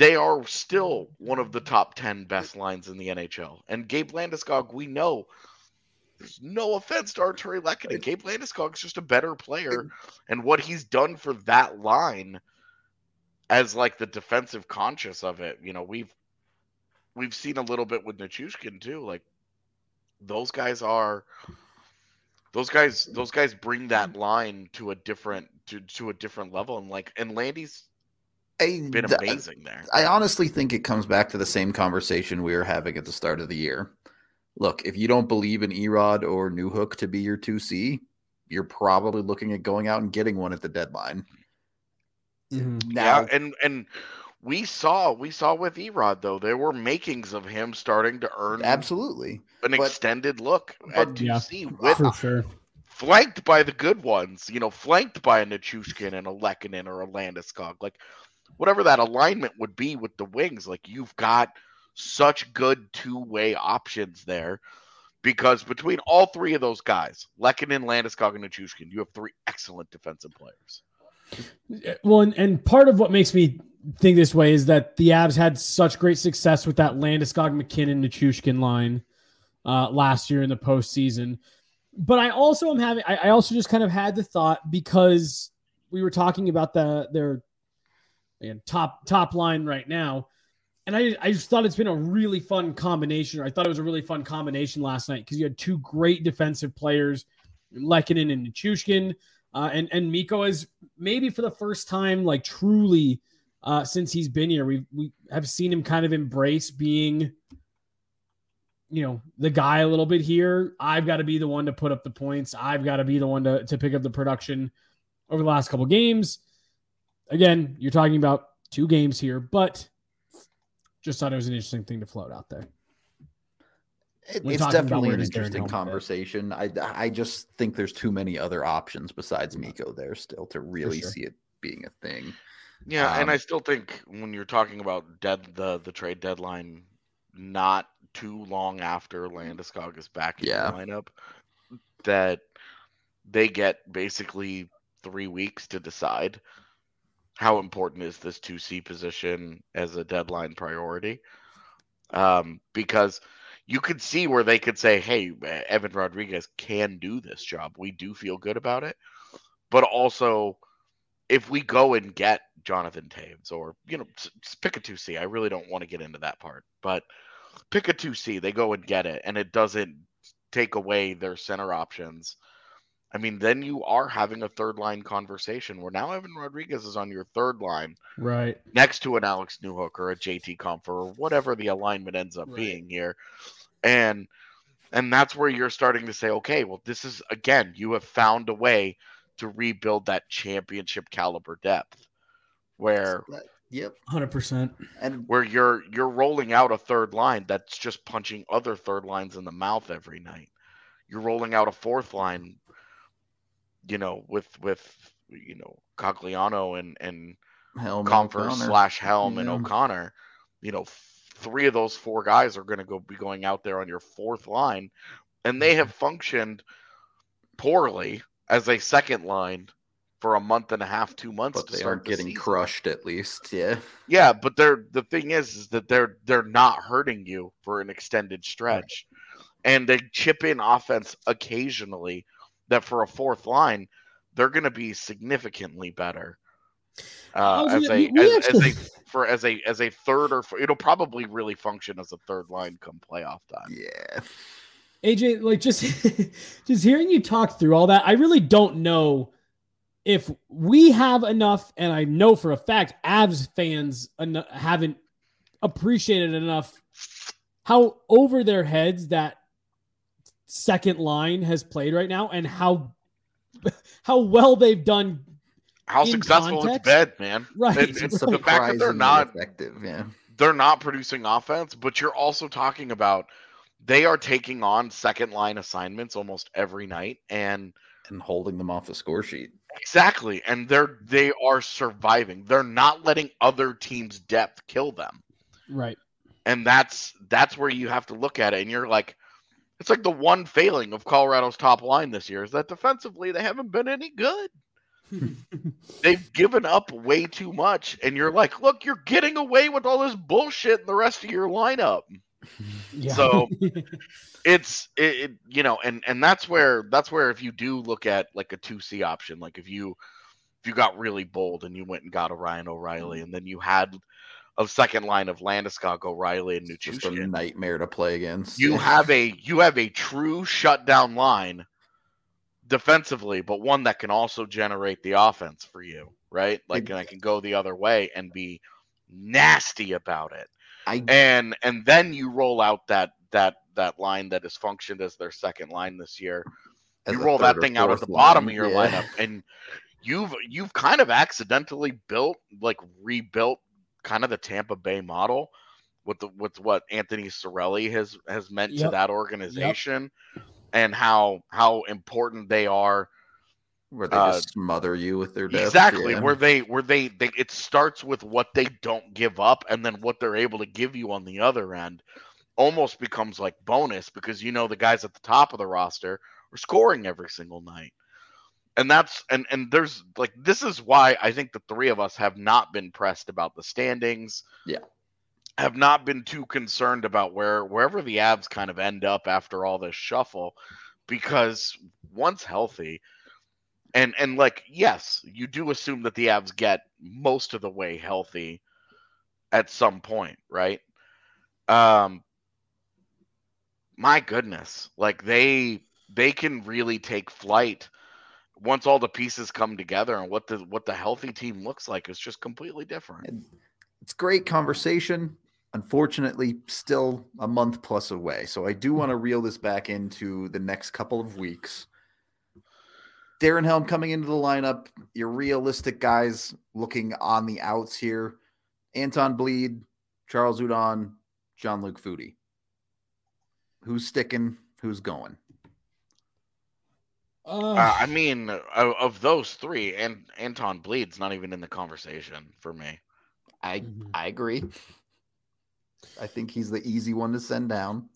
[0.00, 1.26] they are still mm-hmm.
[1.26, 3.60] one of the top 10 best lines in the NHL.
[3.68, 5.26] And Gabe Landeskog, we know
[6.18, 8.00] there's no offense to Artturi Lehkonen.
[8.00, 9.88] Gabe Landeskog is just a better player.
[10.28, 12.40] And what he's done for that line
[13.50, 16.14] as like the defensive conscious of it, you know, we've
[17.14, 19.00] we've seen a little bit with Nichushkin too.
[19.00, 19.22] Like
[20.22, 21.24] those guys are
[22.52, 26.78] those guys those guys bring that line to a different to, to a different level
[26.78, 27.82] and like and Landy's
[28.60, 29.84] I, been amazing there.
[29.92, 33.12] I honestly think it comes back to the same conversation we were having at the
[33.12, 33.92] start of the year.
[34.58, 38.00] Look, if you don't believe in Erod or Newhook to be your 2C,
[38.48, 41.24] you're probably looking at going out and getting one at the deadline.
[42.52, 42.90] Mm-hmm.
[42.90, 43.86] Now, yeah, and and
[44.42, 48.62] we saw we saw with Erod though there were makings of him starting to earn
[48.64, 52.44] absolutely an but, extended look but, at 2C yeah, with for sure.
[52.86, 57.02] flanked by the good ones, you know, flanked by a Nichushkin and a Lehkonen or
[57.02, 57.76] a Landeskog.
[57.80, 57.94] Like
[58.56, 60.66] whatever that alignment would be with the wings.
[60.66, 61.50] Like you've got
[61.94, 64.60] such good two way options there
[65.22, 69.90] because between all three of those guys, Lehkonen, Landeskog, and Nichushkin, you have three excellent
[69.90, 70.82] defensive players.
[72.02, 73.60] Well, and, and part of what makes me
[73.98, 78.02] think this way is that the Avs had such great success with that Landeskog, MacKinnon,
[78.02, 79.02] Nichushkin line
[79.64, 81.38] uh, last year in the postseason.
[81.96, 85.50] But I also am having, I, I also just kind of had the thought because
[85.90, 87.42] we were talking about the their
[88.40, 90.28] again, top top line right now.
[90.86, 93.40] And I, I just thought it's been a really fun combination.
[93.40, 95.78] Or I thought it was a really fun combination last night because you had two
[95.78, 97.26] great defensive players,
[97.76, 99.14] Lehkonen and Nichushkin.
[99.52, 103.20] Uh, and and Mikko is maybe for the first time, like truly,
[103.62, 107.32] uh, since he's been here, we we have seen him kind of embrace being,
[108.90, 110.74] you know, the guy a little bit here.
[110.80, 112.54] I've got to be the one to put up the points.
[112.58, 114.70] I've got to be the one to to pick up the production
[115.28, 116.38] over the last couple games.
[117.30, 119.88] Again, you're talking about two games here, but
[121.02, 122.66] just thought it was an interesting thing to float out there.
[124.28, 126.52] It, it's definitely an interesting conversation.
[126.52, 131.00] I I just think there's too many other options besides Mikko there still to really
[131.00, 131.10] sure.
[131.10, 132.32] see it being a thing.
[132.86, 136.82] Yeah, um, and I still think when you're talking about dead the the trade deadline,
[137.34, 140.70] not too long after Landeskog is back in yeah.
[140.70, 141.08] the lineup,
[142.04, 142.40] that
[143.28, 144.68] they get basically
[145.02, 146.40] three weeks to decide
[147.40, 151.20] how important is this 2C position as a deadline priority.
[152.10, 153.22] Um, because
[153.66, 155.32] you could see where they could say, hey,
[155.66, 157.76] Evan Rodrigues can do this job.
[157.78, 158.94] We do feel good about it.
[159.70, 160.58] But also,
[161.30, 164.06] if we go and get Jonathan Toews or, you know,
[164.60, 167.04] pick a 2C, I really don't want to get into that part, but
[167.70, 169.96] pick a 2C, they go and get it, and it doesn't
[170.52, 172.36] take away their center options
[173.12, 176.96] I mean, then you are having a third line conversation where now Evan Rodrigues is
[176.96, 181.12] on your third line, right, next to an Alex Newhook or a JT Compher or
[181.14, 182.56] whatever the alignment ends up right.
[182.56, 183.16] being here,
[183.82, 184.28] and
[184.92, 188.48] and that's where you're starting to say, okay, well, this is again, you have found
[188.48, 188.96] a way
[189.38, 192.06] to rebuild that championship caliber depth,
[192.76, 193.24] where
[193.72, 193.94] Yep.
[194.10, 194.74] 100%.
[195.00, 199.36] And where you're you're rolling out a third line that's just punching other third lines
[199.36, 200.48] in the mouth every night.
[201.08, 202.56] You're rolling out a fourth line
[203.88, 207.36] you know, with with you know Cogliano and and
[207.78, 209.40] Helm Compher slash Helm yeah.
[209.40, 210.12] and O'Connor,
[210.60, 210.84] you know,
[211.36, 214.00] three of those four guys are going to go be going out there on your
[214.00, 214.90] fourth line,
[215.44, 216.62] and they have functioned
[217.56, 219.68] poorly as a second line
[220.20, 221.62] for a month and a half, two months.
[221.62, 222.40] But they aren't getting season.
[222.40, 223.52] crushed, at least.
[223.52, 223.76] Yeah.
[224.06, 227.90] Yeah, but they're the thing is, is that they're they're not hurting you for an
[227.90, 229.46] extended stretch, right.
[229.64, 232.26] and they chip in offense occasionally
[232.70, 233.86] that for a fourth line,
[234.34, 236.38] they're going to be significantly better.
[237.34, 238.70] Uh, as a as, actually...
[238.70, 242.16] as, a for as a as a third or it'll probably really function as a
[242.26, 243.68] third line come playoff time.
[243.70, 244.20] Yeah.
[245.04, 245.82] AJ, like just
[246.66, 249.32] just hearing you talk through all that, I really don't know
[250.04, 254.96] if we have enough, and I know for a fact Avs fans en- haven't
[255.62, 256.80] appreciated enough
[257.64, 259.36] how over their heads that
[260.50, 262.92] second line has played right now and how
[264.02, 265.24] how well they've done
[265.86, 266.86] how successful context.
[266.86, 267.46] it's been, man.
[267.56, 267.76] Right.
[267.76, 270.04] It, it's the fact that they're not effective, yeah.
[270.36, 273.26] They're not producing offense, but you're also talking about
[273.84, 277.72] they are taking on second line assignments almost every night and
[278.08, 279.50] and holding them off the score sheet.
[279.80, 280.42] Exactly.
[280.46, 282.44] And they're they are surviving.
[282.44, 285.22] They're not letting other teams' depth kill them.
[285.68, 285.98] Right.
[286.46, 289.16] And that's that's where you have to look at it and you're like
[289.80, 293.42] it's like the one failing of Colorado's top line this year is that defensively they
[293.42, 294.50] haven't been any good.
[296.02, 300.00] They've given up way too much, and you're like, look, you're getting away with all
[300.00, 302.02] this bullshit in the rest of your lineup.
[302.92, 303.14] Yeah.
[303.14, 303.48] So
[304.46, 308.06] it's it, it, you know, and and that's where that's where if you do look
[308.06, 309.94] at like a two C option, like if you
[310.62, 313.24] if you got really bold and you went and got a Ryan O'Reilly, mm-hmm.
[313.26, 313.94] and then you had
[314.58, 317.00] of second line of Landeskog, O'Reilly, and Nichushkin.
[317.00, 318.58] Just a nightmare to play against.
[318.58, 321.64] You have a you have a true shutdown line
[322.66, 326.60] defensively, but one that can also generate the offense for you, right?
[326.68, 328.60] Like, I can go the other way and be
[329.12, 330.46] nasty about it.
[330.86, 335.16] I, and and then you roll out that that that line that has functioned as
[335.16, 336.44] their second line this year.
[337.08, 338.86] You roll that thing out at the line, bottom of your yeah.
[338.86, 339.42] lineup, and
[340.02, 343.60] you've you've kind of accidentally built like rebuilt
[344.02, 345.50] kind of the Tampa Bay model
[346.04, 348.86] with the with what Anthony Cirelli has has meant yep.
[348.86, 350.44] to that organization yep.
[350.72, 353.08] and how how important they are
[353.90, 355.66] where they uh, just smother you with their death.
[355.66, 356.12] Exactly.
[356.12, 356.20] Yeah.
[356.20, 360.00] Where they where they, they it starts with what they don't give up and then
[360.00, 362.02] what they're able to give you on the other end
[362.56, 366.20] almost becomes like bonus because you know the guys at the top of the roster
[366.52, 367.92] are scoring every single night.
[368.80, 372.16] And that's and and there's like this is why I think the three of us
[372.16, 374.42] have not been pressed about the standings.
[374.64, 374.78] Yeah.
[375.58, 379.66] Have not been too concerned about where wherever the Avs kind of end up after
[379.66, 380.54] all this shuffle
[381.06, 381.76] because
[382.14, 383.02] once healthy
[383.92, 387.98] and and like yes, you do assume that the Avs get most of the way
[387.98, 388.62] healthy
[389.52, 390.80] at some point, right?
[391.68, 392.24] Um
[393.98, 397.90] my goodness, like they they can really take flight
[398.62, 402.08] once all the pieces come together and what the what the healthy team looks like
[402.08, 403.44] is just completely different.
[404.02, 405.36] It's great conversation.
[405.72, 408.44] Unfortunately, still a month plus away.
[408.46, 408.98] So I do hmm.
[408.98, 411.86] want to reel this back into the next couple of weeks.
[413.40, 418.34] Darren Helm coming into the lineup, your realistic guys looking on the outs here.
[418.94, 419.80] Anton Blidh,
[420.28, 421.12] Charles Hudon,
[421.56, 422.34] Jean Luc Foudy.
[423.84, 424.58] Who's sticking?
[424.82, 425.36] Who's going?
[427.46, 431.66] Uh, uh, I mean, of, of, those three, and Anton Blidh's not even in the
[431.66, 432.98] conversation for me.
[433.62, 434.02] I mm-hmm.
[434.12, 434.64] I agree.
[436.20, 438.08] I think he's the easy one to send down.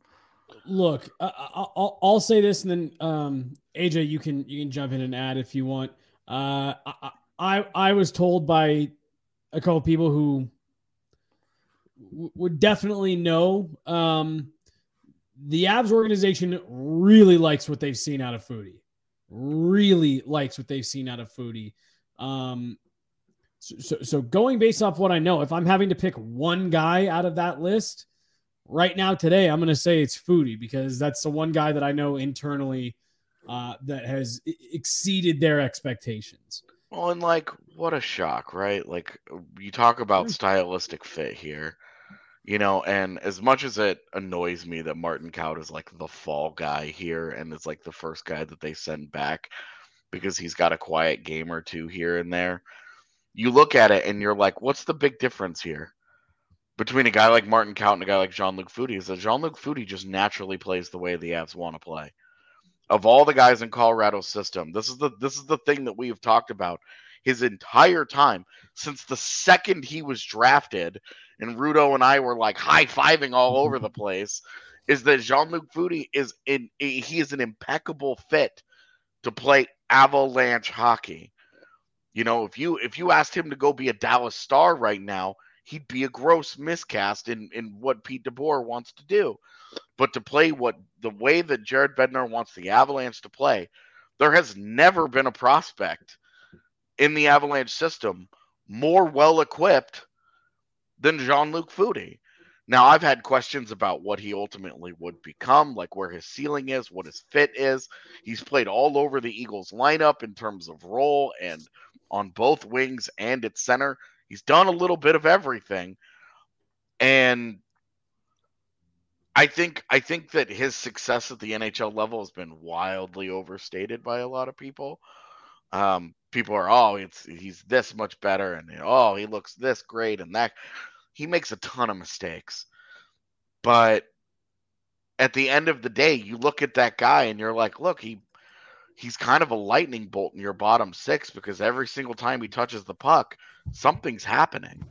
[0.66, 1.32] Look, I,
[1.74, 5.14] will I'll say this, and then um, AJ, you can you can jump in and
[5.14, 5.90] add if you want.
[6.28, 8.90] Uh, I, I I was told by
[9.52, 10.48] a couple of people who
[12.10, 14.52] w- would definitely know um,
[15.46, 18.74] the Avs organization really likes what they've seen out of Foudy
[19.35, 21.75] really likes what they've seen out of Foudy.
[22.18, 22.79] Um,
[23.59, 26.70] so, so, so going based off what I know, if I'm having to pick one
[26.70, 28.07] guy out of that list
[28.66, 31.83] right now today, I'm going to say it's Foudy because that's the one guy that
[31.83, 32.97] I know internally
[33.49, 34.40] uh, that has
[34.73, 36.62] exceeded their expectations.
[36.90, 38.87] Well, and like, what a shock, right?
[38.87, 39.18] Like,
[39.59, 41.77] you talk about stylistic fit here
[42.44, 46.09] you know and as much as it annoys me that martin kaut is like the
[46.09, 49.48] fall guy here and is like the first guy that they send back
[50.11, 52.62] because he's got a quiet game or two here and there
[53.35, 55.92] you look at it and you're like what's the big difference here?
[56.78, 59.59] Between a guy like martin kaut and a guy like jean-luc foudy is that jean-luc
[59.59, 62.12] foudy just naturally plays the way the avs want to play.
[62.90, 65.98] Of all the guys in colorado's system this is the this is the thing that
[65.98, 66.80] we have talked about
[67.24, 71.00] his entire time since the second he was drafted
[71.40, 74.42] and Rudo and I were like high fiving all over the place,
[74.87, 78.62] is that Jean Luc Foudy is in he is an impeccable fit
[79.23, 81.33] to play avalanche hockey.
[82.12, 85.01] You know, if you if you asked him to go be a Dallas star right
[85.01, 89.37] now, he'd be a gross miscast in in what Pete DeBoer wants to do.
[89.97, 93.68] But to play what the way that Jared Bednar wants the Avalanche to play,
[94.18, 96.18] there has never been a prospect
[96.99, 98.29] in the Avalanche system
[98.68, 100.07] more well equipped
[101.05, 102.19] than Jean Luc Foudy.
[102.67, 106.90] Now, I've had questions about what he ultimately would become, like where his ceiling is,
[106.90, 107.90] what his fit is.
[108.25, 111.61] He's played all over the Eagles lineup in terms of role and
[112.11, 113.99] on both wings and at center.
[114.31, 115.99] He's done a little bit of everything.
[116.99, 117.59] And
[119.37, 124.03] I think I think that his success at the NHL level has been wildly overstated
[124.03, 125.01] by a lot of people.
[125.71, 130.21] Um, people are, oh, it's he's this much better, and oh, he looks this great,
[130.21, 130.53] and that
[131.14, 132.66] he makes a ton of mistakes.
[133.62, 134.05] But
[135.18, 138.00] at the end of the day, you look at that guy and you're like, look,
[138.00, 138.20] he
[138.96, 142.48] he's kind of a lightning bolt in your bottom six because every single time he
[142.48, 143.37] touches the puck,
[143.72, 144.85] something's happening.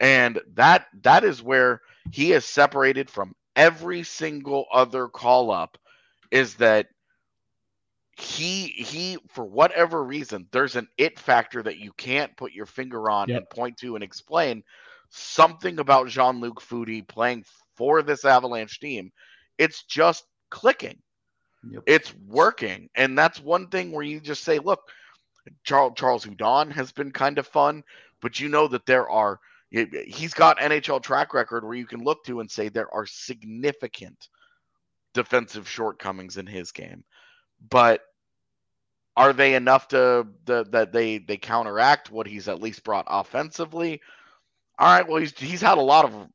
[0.00, 5.78] And that that is where he is separated from every single other call up
[6.30, 6.88] is that
[8.16, 13.10] he he for whatever reason there's an it factor that you can't put your finger
[13.10, 13.38] on yep.
[13.38, 14.62] and point to and explain
[15.16, 17.44] something about Jean Luc Foudy playing
[17.76, 19.12] for this Avalanche team.
[19.58, 20.98] It's just clicking.
[21.70, 21.82] Yep.
[21.86, 22.90] It's working.
[22.94, 24.80] And that's one thing where you just say, look,
[25.62, 27.84] Charles, Charles Hudon has been kind of fun,
[28.20, 29.38] but you know that there are,
[29.70, 34.28] he's got NHL track record where you can look to and say there are significant
[35.12, 37.04] defensive shortcomings in his game.
[37.70, 38.02] But
[39.16, 44.00] are they enough to the, that they they counteract what he's at least brought offensively?
[44.78, 46.28] All right, well, he's he's had a lot of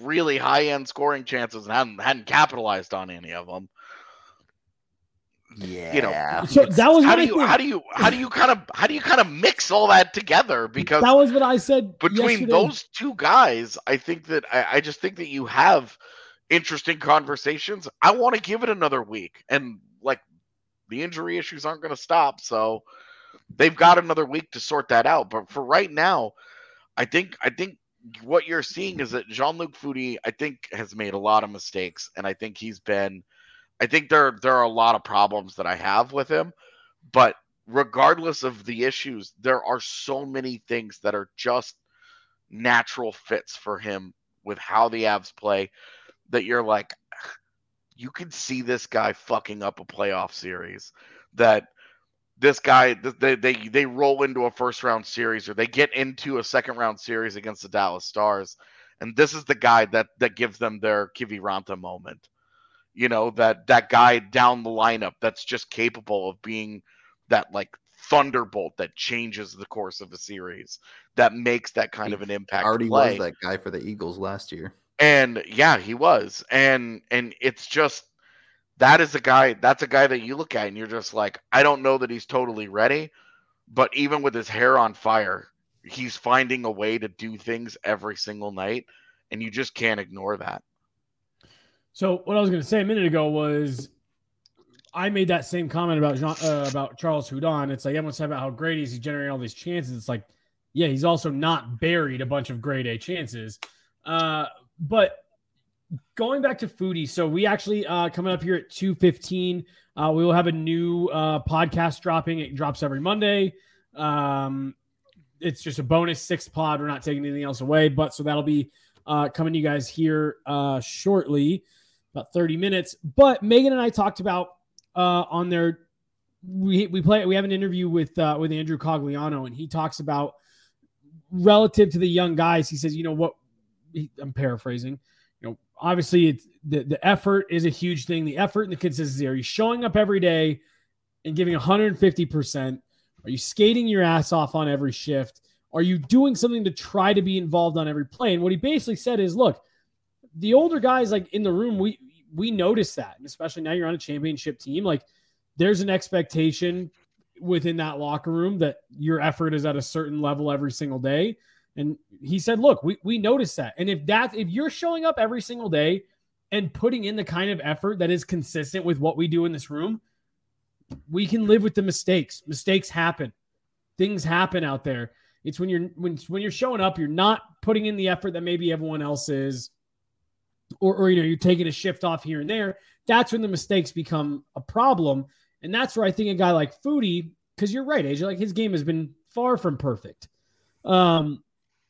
[0.00, 3.68] really high end scoring chances and hadn't hadn't capitalized on any of them.
[5.56, 8.28] Yeah, you know, so that was how do you how do you how do you
[8.28, 10.68] kind of how do you kind of mix all that together?
[10.68, 12.52] Because that was what I said between yesterday.
[12.52, 13.76] those two guys.
[13.86, 15.96] I think that I, I just think that you have
[16.48, 17.88] interesting conversations.
[18.02, 20.20] I want to give it another week, and like
[20.90, 22.84] the injury issues aren't going to stop, so
[23.56, 25.30] they've got another week to sort that out.
[25.30, 26.32] But for right now,
[26.98, 27.78] I think I think
[28.22, 32.10] what you're seeing is that Jean-Luc Foudy, I think, has made a lot of mistakes,
[32.16, 33.22] and I think he's been.
[33.80, 36.52] I think there there are a lot of problems that I have with him,
[37.12, 37.36] but
[37.68, 41.76] regardless of the issues, there are so many things that are just
[42.50, 45.70] natural fits for him with how the Avs play
[46.30, 46.92] that you're like,
[47.94, 50.92] you can see this guy fucking up a playoff series.
[51.34, 51.68] That
[52.38, 56.38] this guy they they they roll into a first round series or they get into
[56.38, 58.56] a second round series against the Dallas Stars,
[59.00, 62.28] and this is the guy that that gives them their Kiviranta moment.
[62.94, 66.82] You know that that guy down the lineup that's just capable of being
[67.28, 67.70] that like
[68.08, 70.78] thunderbolt that changes the course of a series
[71.16, 72.64] that makes that kind he of an impact.
[72.64, 73.10] Already play.
[73.10, 74.72] was that guy for the Eagles last year.
[74.98, 76.44] And yeah, he was.
[76.50, 78.04] And and it's just
[78.78, 81.40] that is a guy that's a guy that you look at and you're just like,
[81.52, 83.10] I don't know that he's totally ready,
[83.72, 85.48] but even with his hair on fire,
[85.84, 88.86] he's finding a way to do things every single night,
[89.30, 90.62] and you just can't ignore that.
[91.92, 93.88] So what I was going to say a minute ago was
[94.94, 97.70] I made that same comment about Jean, uh, about Charles Hudon.
[97.70, 99.96] It's like everyone's talking about how great he's generating all these chances.
[99.96, 100.24] It's like,
[100.72, 103.58] yeah, he's also not buried a bunch of grade A chances.
[104.04, 104.46] Uh,
[104.78, 105.24] but
[106.14, 109.64] going back to Foudy, so we actually uh, coming up here at two fifteen.
[109.96, 112.40] Uh, we will have a new uh, podcast dropping.
[112.40, 113.54] It drops every Monday.
[113.94, 114.74] Um,
[115.40, 116.80] it's just a bonus sixth pod.
[116.80, 118.70] We're not taking anything else away, but so that'll be
[119.06, 121.64] uh, coming to you guys here uh, shortly,
[122.14, 122.94] about thirty minutes.
[123.02, 124.48] But Megan and I talked about
[124.94, 125.80] uh, on their
[126.46, 130.34] we we play we have an interview with with Andrew Cogliano, and he talks about
[131.30, 132.68] relative to the young guys.
[132.68, 133.34] He says, you know what?
[133.92, 134.98] He, I'm paraphrasing
[135.80, 138.24] obviously it's the, the effort is a huge thing.
[138.24, 139.26] The effort and the consistency.
[139.26, 140.60] Are you showing up every day
[141.24, 142.80] and giving 150%?
[143.24, 145.40] Are you skating your ass off on every shift?
[145.72, 148.34] Are you doing something to try to be involved on every play?
[148.34, 149.62] And what he basically said is, look,
[150.36, 151.98] the older guys like in the room, we
[152.34, 154.84] we notice that, and especially now you're on a championship team.
[154.84, 155.02] Like
[155.56, 156.90] there's an expectation
[157.40, 161.36] within that locker room that your effort is at a certain level every single day.
[161.78, 163.74] And he said, look, we, we noticed that.
[163.78, 166.02] And if that if you're showing up every single day
[166.50, 169.52] and putting in the kind of effort that is consistent with what we do in
[169.52, 170.00] this room,
[171.08, 172.42] we can live with the mistakes.
[172.48, 173.32] Mistakes happen.
[173.96, 175.12] Things happen out there.
[175.44, 178.42] It's when you're when when you're showing up, you're not putting in the effort that
[178.42, 179.70] maybe everyone else is,
[180.80, 182.78] or, or you know, you're taking a shift off here and there.
[183.06, 185.26] That's when the mistakes become a problem.
[185.62, 188.52] And that's where I think a guy like Foudy, because you're right, AJ, like his
[188.52, 190.26] game has been far from perfect.
[190.84, 191.42] Um,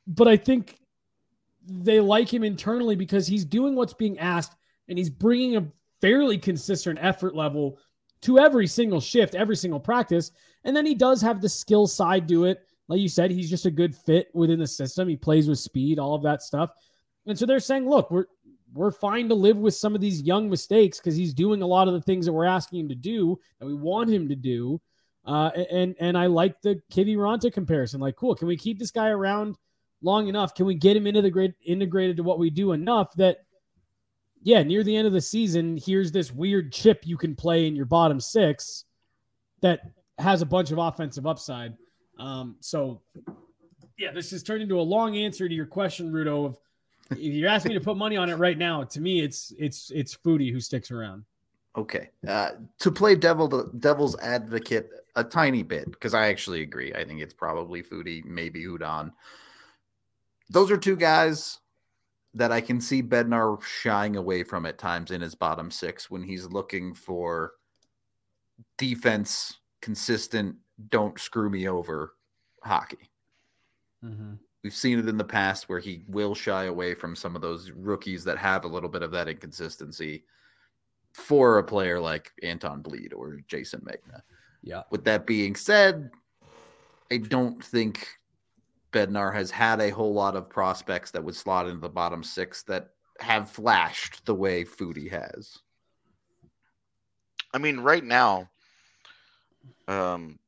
[0.09, 0.79] but I think
[1.67, 4.57] they like him internally because he's doing what's being asked
[4.89, 5.67] and he's bringing a
[6.01, 7.79] fairly consistent effort level
[8.23, 10.33] to every single shift, every single practice.
[10.65, 12.65] And then he does have the skill side to it.
[12.89, 15.09] Like you said, he's just a good fit within the system.
[15.09, 16.71] He plays with speed, all of that stuff.
[17.27, 18.25] And so they're saying, look, we're
[18.75, 21.89] we're fine to live with some of these young mistakes because he's doing a lot
[21.89, 24.81] of the things that we're asking him to do that we want him to do.
[25.25, 28.01] Uh, and and I like the Kiviranta comparison.
[28.01, 29.57] Like, cool, can we keep this guy around
[30.03, 30.55] long enough?
[30.55, 33.39] Can we get him into the great integrated to what we do enough that
[34.43, 37.75] yeah, near the end of the season, here's this weird chip you can play in
[37.75, 38.85] your bottom six
[39.61, 39.81] that
[40.19, 41.77] has a bunch of offensive upside.
[42.19, 43.03] Um, so
[43.99, 46.47] yeah, this has turned into a long answer to your question, Rudo.
[46.47, 46.59] Of
[47.11, 49.91] if you're asking me to put money on it right now, to me, it's it's
[49.95, 51.25] it's Foudy who sticks around.
[51.77, 56.93] Okay, uh, to play devil the devil's advocate a tiny bit because I actually agree.
[56.95, 59.13] I think it's probably Foudy, maybe Hudon
[60.51, 61.59] those are two guys
[62.35, 66.23] that I can see Bednar shying away from at times in his bottom six when
[66.23, 67.53] he's looking for
[68.77, 70.57] defense, consistent,
[70.91, 72.15] don't screw me over
[72.63, 73.11] hockey.
[74.05, 74.35] Mm-hmm.
[74.63, 77.71] We've seen it in the past where he will shy away from some of those
[77.71, 80.25] rookies that have a little bit of that inconsistency
[81.13, 84.21] for a player like Anton Bleed or Jayson Megna.
[84.63, 84.83] Yeah.
[84.91, 86.11] With that being said,
[87.11, 88.07] I don't think
[88.93, 92.63] Bednar has had a whole lot of prospects that would slot into the bottom six
[92.65, 95.59] that have flashed the way Foudy has.
[97.53, 98.49] I mean, right now,
[99.87, 100.39] um,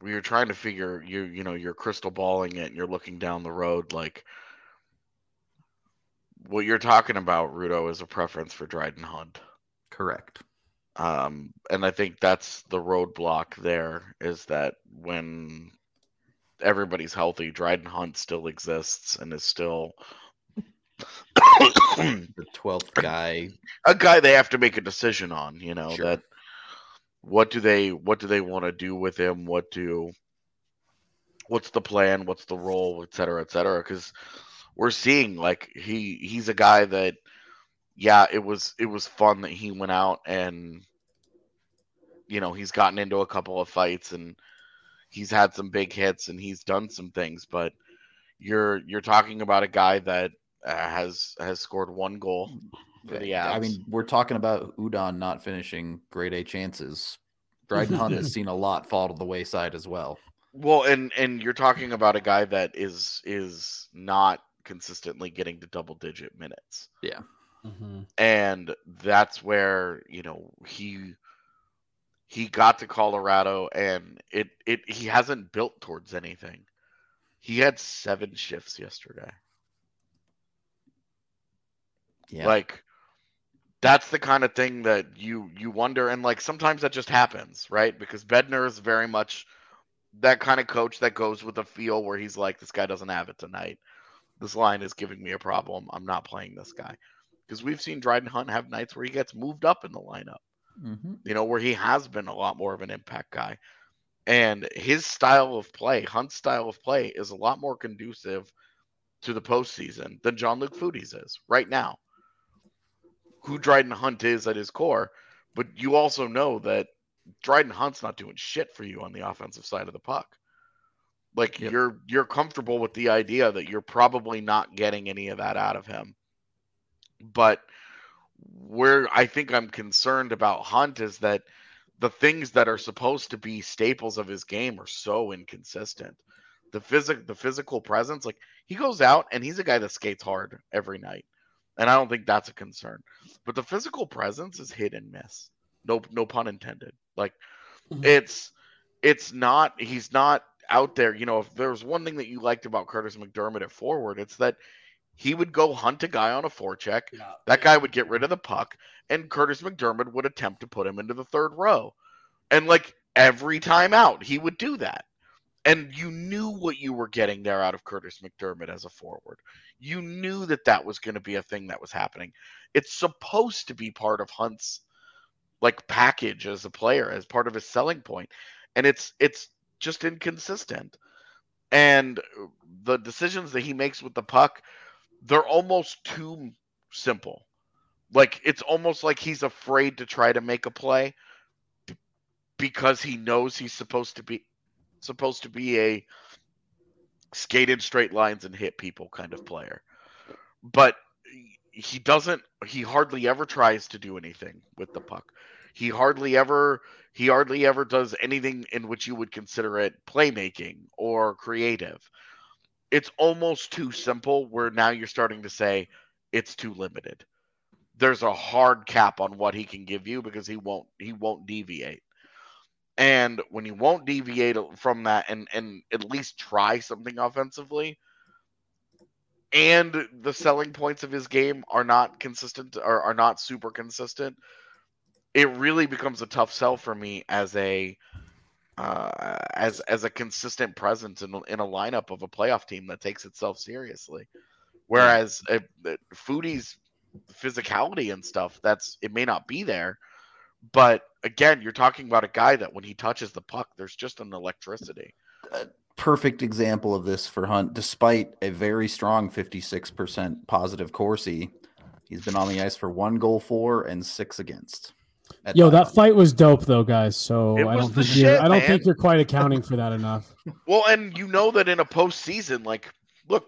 [0.00, 3.18] we are trying to figure you you know you're crystal balling it and you're looking
[3.18, 4.24] down the road like
[6.48, 9.40] what you're talking about, Rudo, is a preference for Dryden Hunt.
[9.90, 10.42] Correct.
[10.96, 15.70] Um, and I think that's the roadblock there is that when
[16.60, 19.92] everybody's healthy, Dryden Hunt still exists and is still
[21.96, 23.50] the twelfth guy.
[23.86, 26.04] A guy they have to make a decision on, you know, sure.
[26.04, 26.22] that
[27.22, 29.46] what do they what do they want to do with him?
[29.46, 30.12] What do
[31.48, 32.26] what's the plan?
[32.26, 33.78] What's the role, et cetera, et cetera?
[33.78, 34.12] Because
[34.76, 37.16] we're seeing like he he's a guy that
[37.96, 40.84] yeah, it was it was fun that he went out and
[42.26, 44.36] you know, he's gotten into a couple of fights and
[45.14, 47.72] he's had some big hits and he's done some things, but
[48.38, 50.32] you're you're talking about a guy that
[50.66, 52.58] uh, has has scored one goal
[53.06, 53.54] for the Avs.
[53.54, 57.18] I mean, we're talking about Hudon not finishing grade A chances.
[57.68, 60.18] Dryden Hunt has seen a lot fall to the wayside as well.
[60.52, 65.66] Well, and and you're talking about a guy that is is not consistently getting to
[65.68, 66.88] double digit minutes.
[67.02, 67.20] Yeah.
[67.64, 68.00] Mm-hmm.
[68.18, 71.14] And that's where, you know, he
[72.26, 76.64] he got to Colorado and it it he hasn't built towards anything.
[77.40, 79.30] He had seven shifts yesterday.
[82.30, 82.46] Yeah.
[82.46, 82.82] Like
[83.80, 87.66] that's the kind of thing that you you wonder and like sometimes that just happens,
[87.70, 87.96] right?
[87.98, 89.46] Because Bednar is very much
[90.20, 93.08] that kind of coach that goes with a feel where he's like this guy doesn't
[93.08, 93.78] have it tonight.
[94.40, 95.88] This line is giving me a problem.
[95.92, 96.96] I'm not playing this guy.
[97.46, 100.38] Because we've seen Dryden Hunt have nights where he gets moved up in the lineup.
[100.82, 101.14] Mm-hmm.
[101.24, 103.58] You know, where he has been a lot more of an impact guy.
[104.26, 108.50] And his style of play, Hunt's style of play, is a lot more conducive
[109.22, 111.98] to the postseason than Jean Luc Foudy's is right now
[113.44, 115.10] who Dryden Hunt is at his core,
[115.54, 116.88] but you also know that
[117.42, 120.36] Dryden Hunt's not doing shit for you on the offensive side of the puck.
[121.36, 121.72] Like yep.
[121.72, 125.76] you're you're comfortable with the idea that you're probably not getting any of that out
[125.76, 126.14] of him.
[127.20, 127.60] But
[128.68, 131.42] where I think I'm concerned about Hunt is that
[132.00, 136.16] the things that are supposed to be staples of his game are so inconsistent.
[136.72, 140.22] The physic the physical presence, like he goes out and he's a guy that skates
[140.22, 141.24] hard every night.
[141.78, 143.02] And I don't think that's a concern.
[143.44, 145.50] But the physical presence is hit and miss.
[145.84, 146.92] No no pun intended.
[147.16, 147.32] Like
[147.92, 148.04] mm-hmm.
[148.04, 148.50] it's
[149.02, 151.14] it's not he's not out there.
[151.14, 154.36] You know, if there's one thing that you liked about Kurtis MacDermid at forward, it's
[154.36, 154.56] that
[155.16, 157.02] he would go hunt a guy on a forecheck.
[157.12, 157.32] Yeah.
[157.46, 158.76] That guy would get rid of the puck,
[159.08, 161.94] and Kurtis MacDermid would attempt to put him into the third row.
[162.50, 165.04] And like every time out, he would do that
[165.64, 169.38] and you knew what you were getting there out of Kurtis MacDermid as a forward.
[169.78, 172.32] You knew that that was going to be a thing that was happening.
[172.74, 174.80] It's supposed to be part of Hunt's
[175.60, 178.28] like package as a player, as part of his selling point.
[178.28, 178.30] point,
[178.76, 179.48] and it's it's
[179.80, 180.98] just inconsistent.
[181.72, 182.20] And
[182.82, 184.62] the decisions that he makes with the puck,
[185.24, 186.50] they're almost too
[186.92, 187.42] simple.
[188.12, 191.14] Like it's almost like he's afraid to try to make a play
[192.58, 194.44] because he knows he's supposed to be
[195.00, 196.06] supposed to be a
[197.34, 199.82] skate in straight lines and hit people kind of player.
[200.62, 200.96] But
[201.72, 205.32] he doesn't he hardly ever tries to do anything with the puck.
[205.74, 206.80] He hardly ever
[207.12, 211.98] he hardly ever does anything in which you would consider it playmaking or creative.
[212.94, 215.88] It's almost too simple where now you're starting to say
[216.32, 217.24] it's too limited.
[217.98, 221.46] There's a hard cap on what he can give you because he won't he won't
[221.46, 222.02] deviate.
[222.96, 227.98] And when you won't deviate from that and, and at least try something offensively,
[229.52, 234.36] and the selling points of his game are not consistent or are not super consistent,
[235.34, 237.98] it really becomes a tough sell for me as a
[238.78, 243.00] uh, as as a consistent presence in, in a lineup of a playoff team that
[243.00, 244.26] takes itself seriously.
[244.86, 245.60] Whereas uh,
[246.14, 246.76] Foudy's
[247.32, 249.98] physicality and stuff, that's it may not be there,
[250.72, 254.20] but again, you're talking about a guy that when he touches the puck, there's just
[254.20, 255.14] an electricity.
[255.52, 255.66] A
[255.96, 261.50] perfect example of this for Hunt, despite a very strong 56% positive Corsi,
[262.08, 264.93] he's been on the ice for one goal for and six against.
[265.54, 267.16] Yo, that fight was dope though, guys.
[267.16, 268.66] So I don't think shit, you're I don't man.
[268.66, 270.34] think you're quite accounting for that enough.
[270.66, 272.92] Well, and you know that in a postseason, like,
[273.28, 273.46] look,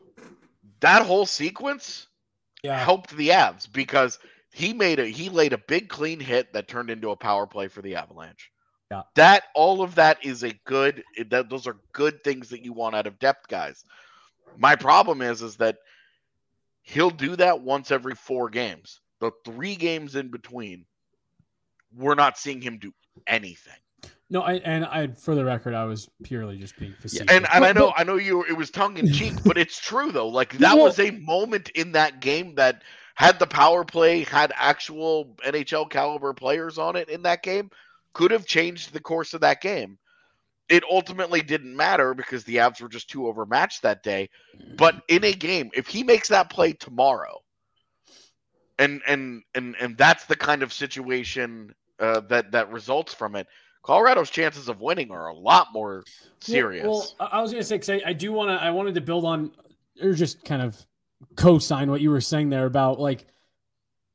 [0.80, 2.06] that whole sequence
[2.62, 2.78] yeah.
[2.78, 4.18] helped the Avs because
[4.52, 7.68] he made a he laid a big clean hit that turned into a power play
[7.68, 8.50] for the Avalanche.
[8.90, 9.02] Yeah.
[9.14, 12.94] That all of that is a good that those are good things that you want
[12.94, 13.84] out of depth guys.
[14.56, 15.78] My problem is is that
[16.82, 19.00] he'll do that once every 4 games.
[19.20, 20.86] The 3 games in between
[21.96, 22.92] we're not seeing him do
[23.26, 23.74] anything.
[24.28, 27.28] No, I, and I, for the record, I was purely just being facetious.
[27.30, 28.44] And, and I know, I know you.
[28.44, 30.28] It was tongue in cheek, but it's true though.
[30.28, 32.82] Like that was a moment in that game that
[33.14, 37.70] had the power play had actual NHL caliber players on it in that game,
[38.12, 39.96] could have changed the course of that game.
[40.68, 44.28] It ultimately didn't matter because the Avs were just too overmatched that day.
[44.76, 47.38] But in a game, if he makes that play tomorrow,
[48.78, 53.46] and and and and that's the kind of situation uh, that that results from it.
[53.82, 56.02] Colorado's chances of winning are a lot more
[56.40, 56.84] serious.
[56.84, 58.54] well, I was going to say because I, I do want to.
[58.54, 59.52] I wanted to build on
[60.02, 60.76] or just kind of
[61.36, 63.26] co-sign what you were saying there about like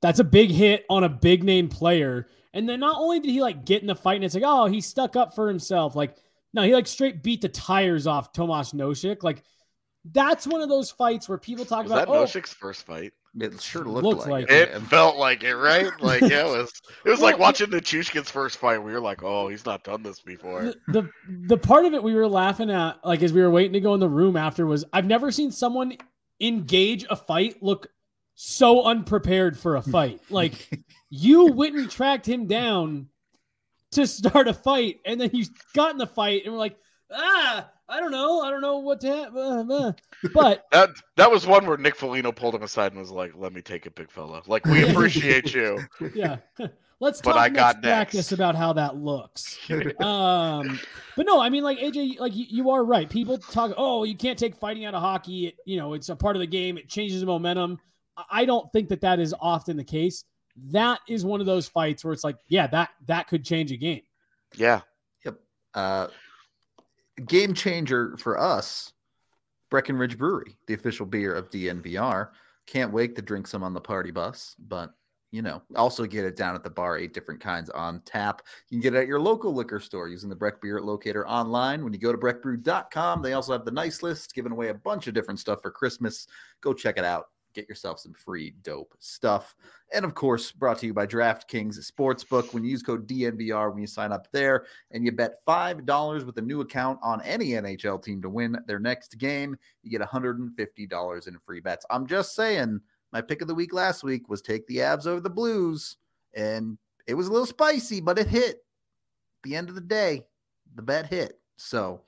[0.01, 3.41] that's a big hit on a big name player And then not only did he
[3.41, 5.95] like get in the fight and it's like, oh, he stuck up for himself.
[5.95, 6.15] Like,
[6.53, 9.23] no, he like straight beat the tires off Tomas Nosek.
[9.23, 9.43] Like,
[10.05, 13.13] that's one of those fights where people talk Was about that oh, Nosek's first fight?
[13.39, 14.69] It sure looked, Looks like, like it.
[14.69, 15.89] It felt like it, right?
[16.01, 16.73] Like yeah, it was.
[17.05, 18.83] It was like watching the Chushkin's first fight.
[18.83, 20.63] We were like, oh, he's not done this before.
[20.63, 21.09] the, the
[21.47, 23.93] the part of it we were laughing at, like as we were waiting to go
[23.93, 25.95] in the room after, was I've never seen someone
[26.41, 27.87] engage a fight look
[28.35, 30.19] so unprepared for a fight.
[30.29, 33.07] Like you went and tracked him down
[33.91, 36.77] to start a fight, and then you got in the fight, and we're like,
[37.11, 39.35] ah, I don't know, I don't know what to have.
[39.35, 39.91] Uh, uh.
[40.33, 43.53] But That that was one where Nick Foligno pulled him aside and was like, "Let
[43.53, 44.41] me take it, big fella.
[44.47, 45.79] Like we appreciate you."
[46.15, 46.37] yeah,
[46.99, 48.31] let's But talk I next got practice next.
[48.31, 49.57] about how that looks.
[49.99, 50.79] um,
[51.17, 53.09] but no, I mean, like AJ, like you, you are right.
[53.09, 55.47] People talk, oh, you can't take fighting out of hockey.
[55.47, 56.77] It, you know, it's a part of the game.
[56.77, 57.79] It changes the momentum.
[58.17, 60.23] I- I don't think that that is often the case.
[60.71, 63.77] That is one of those fights where it's like, yeah, that that could change a
[63.77, 64.01] game.
[64.55, 64.81] Yeah,
[65.25, 65.35] Yep.
[65.73, 66.07] Uh,
[67.25, 68.93] game changer for us,
[69.69, 72.29] Breckenridge Brewery, the official beer of DNVR.
[72.67, 74.91] Can't wait to drink some on the party bus, but
[75.31, 78.41] you know, also get it down at the bar, eight different kinds on tap.
[78.69, 81.83] You can get it at your local liquor store using the Breck Beer Locator online.
[81.83, 85.07] When you go to breckbrew.com, they also have the nice list giving away a bunch
[85.07, 86.27] of different stuff for Christmas.
[86.59, 87.27] Go check it out.
[87.53, 89.55] Get yourself some free dope stuff.
[89.93, 92.53] And of course, brought to you by DraftKings Sportsbook.
[92.53, 96.37] When you use code DNVR when you sign up there and you bet $5 with
[96.37, 101.27] a new account on any NHL team to win their next game, you get $150
[101.27, 101.85] in free bets.
[101.89, 102.79] I'm just saying,
[103.11, 105.97] my pick of the week last week was take the Avs over the Blues,
[106.33, 106.77] and
[107.07, 108.55] it was a little spicy, but it hit.
[108.55, 110.23] At the end of the day,
[110.75, 111.39] the bet hit.
[111.57, 112.01] So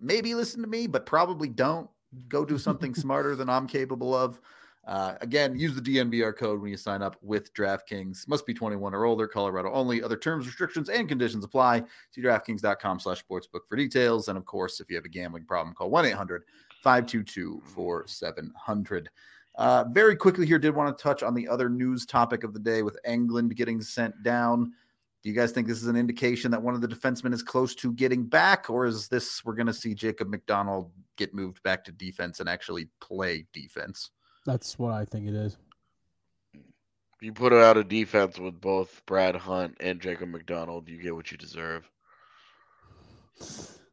[0.00, 1.88] maybe listen to me, but probably don't.
[2.28, 4.40] Go do something smarter than I'm capable of.
[4.88, 8.26] Uh, again, use the DNVR code when you sign up with DraftKings.
[8.26, 10.02] Must be 21 or older, Colorado only.
[10.02, 11.82] Other terms, restrictions, and conditions apply.
[12.10, 14.28] See DraftKings.com slash sportsbook for details.
[14.28, 16.44] And of course, if you have a gambling problem, call 1 800
[16.82, 19.10] 522 4700.
[19.56, 22.60] Uh, very quickly here, did want to touch on the other news topic of the
[22.60, 24.72] day with Englund getting sent down.
[25.22, 27.74] Do you guys think this is an indication that one of the defensemen is close
[27.74, 31.84] to getting back, or is this we're going to see Jacob MacDonald get moved back
[31.84, 34.12] to defense and actually play defense?
[34.48, 35.58] That's what I think it is.
[37.20, 41.30] you put out a defense with both Brad Hunt and Jacob MacDonald, you get what
[41.30, 41.86] you deserve.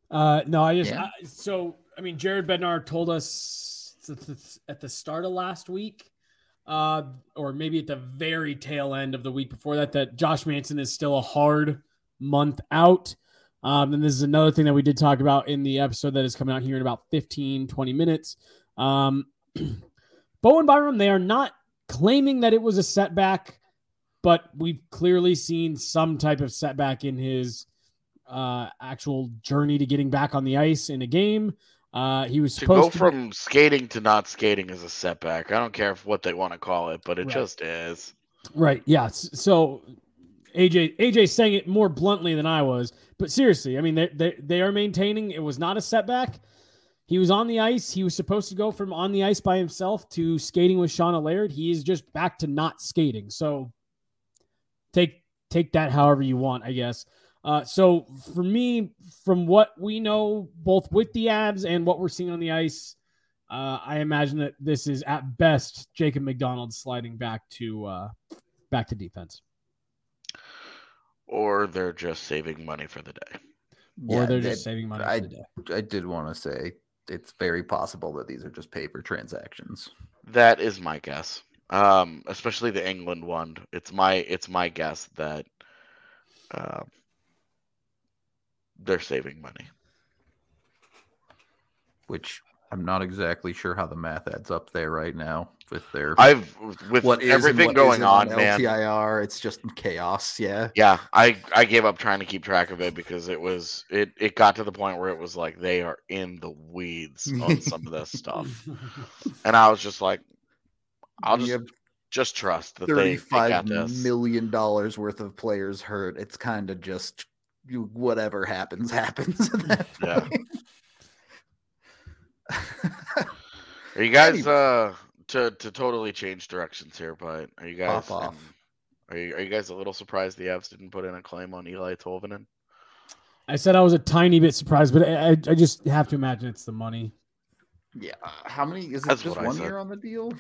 [0.09, 1.03] Uh, no, I just Yeah.
[1.03, 5.67] I, so I mean, Jared Bednar told us th- th- at the start of last
[5.67, 6.09] week,
[6.65, 7.03] uh,
[7.35, 10.79] or maybe at the very tail end of the week before that, that Josh Manson
[10.79, 11.81] is still a hard
[12.17, 13.13] month out.
[13.61, 16.23] Um, and this is another thing that we did talk about in the episode that
[16.23, 18.37] is coming out here in about 15, 20 minutes.
[18.77, 19.25] Um,
[20.45, 21.53] Bowen Byram, they are not
[21.87, 23.59] claiming that it was a setback,
[24.21, 27.65] but we've clearly seen some type of setback in his
[28.29, 31.51] uh, actual journey to getting back on the ice in a game.
[31.95, 35.51] Uh, he was supposed To go to, from skating to not skating is a setback.
[35.51, 37.33] I don't care what they want to call it, but it Right.
[37.33, 38.13] just is.
[38.53, 38.83] right.
[38.85, 39.07] Yeah.
[39.07, 39.81] So
[40.53, 44.35] AJ AJ saying it more bluntly than I was, but seriously, I mean they they,
[44.37, 46.39] they are maintaining it was not a setback.
[47.07, 47.91] He was on the ice.
[47.91, 51.21] He was supposed to go from on the ice by himself to skating with Shauna
[51.21, 51.51] Laird.
[51.51, 53.29] He is just back to not skating.
[53.29, 53.71] So
[54.91, 57.05] take take that however you want, I guess.
[57.43, 58.89] Uh, so for me,
[59.23, 62.95] from what we know, both with the Avs and what we're seeing on the ice,
[63.51, 68.09] uh, I imagine that this is at best Jacob MacDonald sliding back to uh,
[68.71, 69.43] back to defense,
[71.27, 73.39] Or they're just saving money for the day.
[74.07, 75.75] or they're that- just saving money I- for the day.
[75.75, 76.71] I did want to say
[77.09, 79.89] it's very possible that these are just paper transactions.
[80.31, 81.41] That is my guess.
[81.69, 83.57] Um, especially the Englund one.
[83.73, 85.45] It's my it's my guess that
[86.51, 86.89] um,
[88.79, 89.67] they're saving money.
[92.07, 92.41] which
[92.71, 96.55] I'm not exactly sure how the math adds up there right now with their I've
[96.89, 98.59] with what everything going isn't on, man.
[98.59, 99.23] LTIR.
[99.23, 100.39] It's just chaos.
[100.39, 100.69] Yeah.
[100.75, 104.11] Yeah, I I gave up trying to keep track of it because it was it
[104.17, 107.61] it got to the point where it was like they are in the weeds on
[107.61, 108.47] some of this stuff,
[109.45, 110.21] and I was just like,
[111.23, 111.71] I'll just
[112.11, 116.17] just trust that they, they million dollars worth of players hurt.
[116.17, 117.25] It's kind of just
[117.69, 119.49] whatever happens, happens.
[120.01, 120.27] Yeah.
[122.51, 123.27] Point.
[123.95, 124.93] Are you guys uh
[125.27, 127.15] to to totally change directions here?
[127.15, 128.27] But are you guys Pop off.
[128.29, 128.37] um,
[129.09, 131.53] are you are you guys a little surprised the Avs didn't put in a claim
[131.53, 132.45] on Eli Tolvanen?
[133.47, 136.15] I said I was a tiny bit surprised, but I, I I just have to
[136.15, 137.13] imagine it's the money.
[137.99, 138.13] yeah.
[138.23, 139.07] How many is it?
[139.07, 140.33] That's just one year on the deal?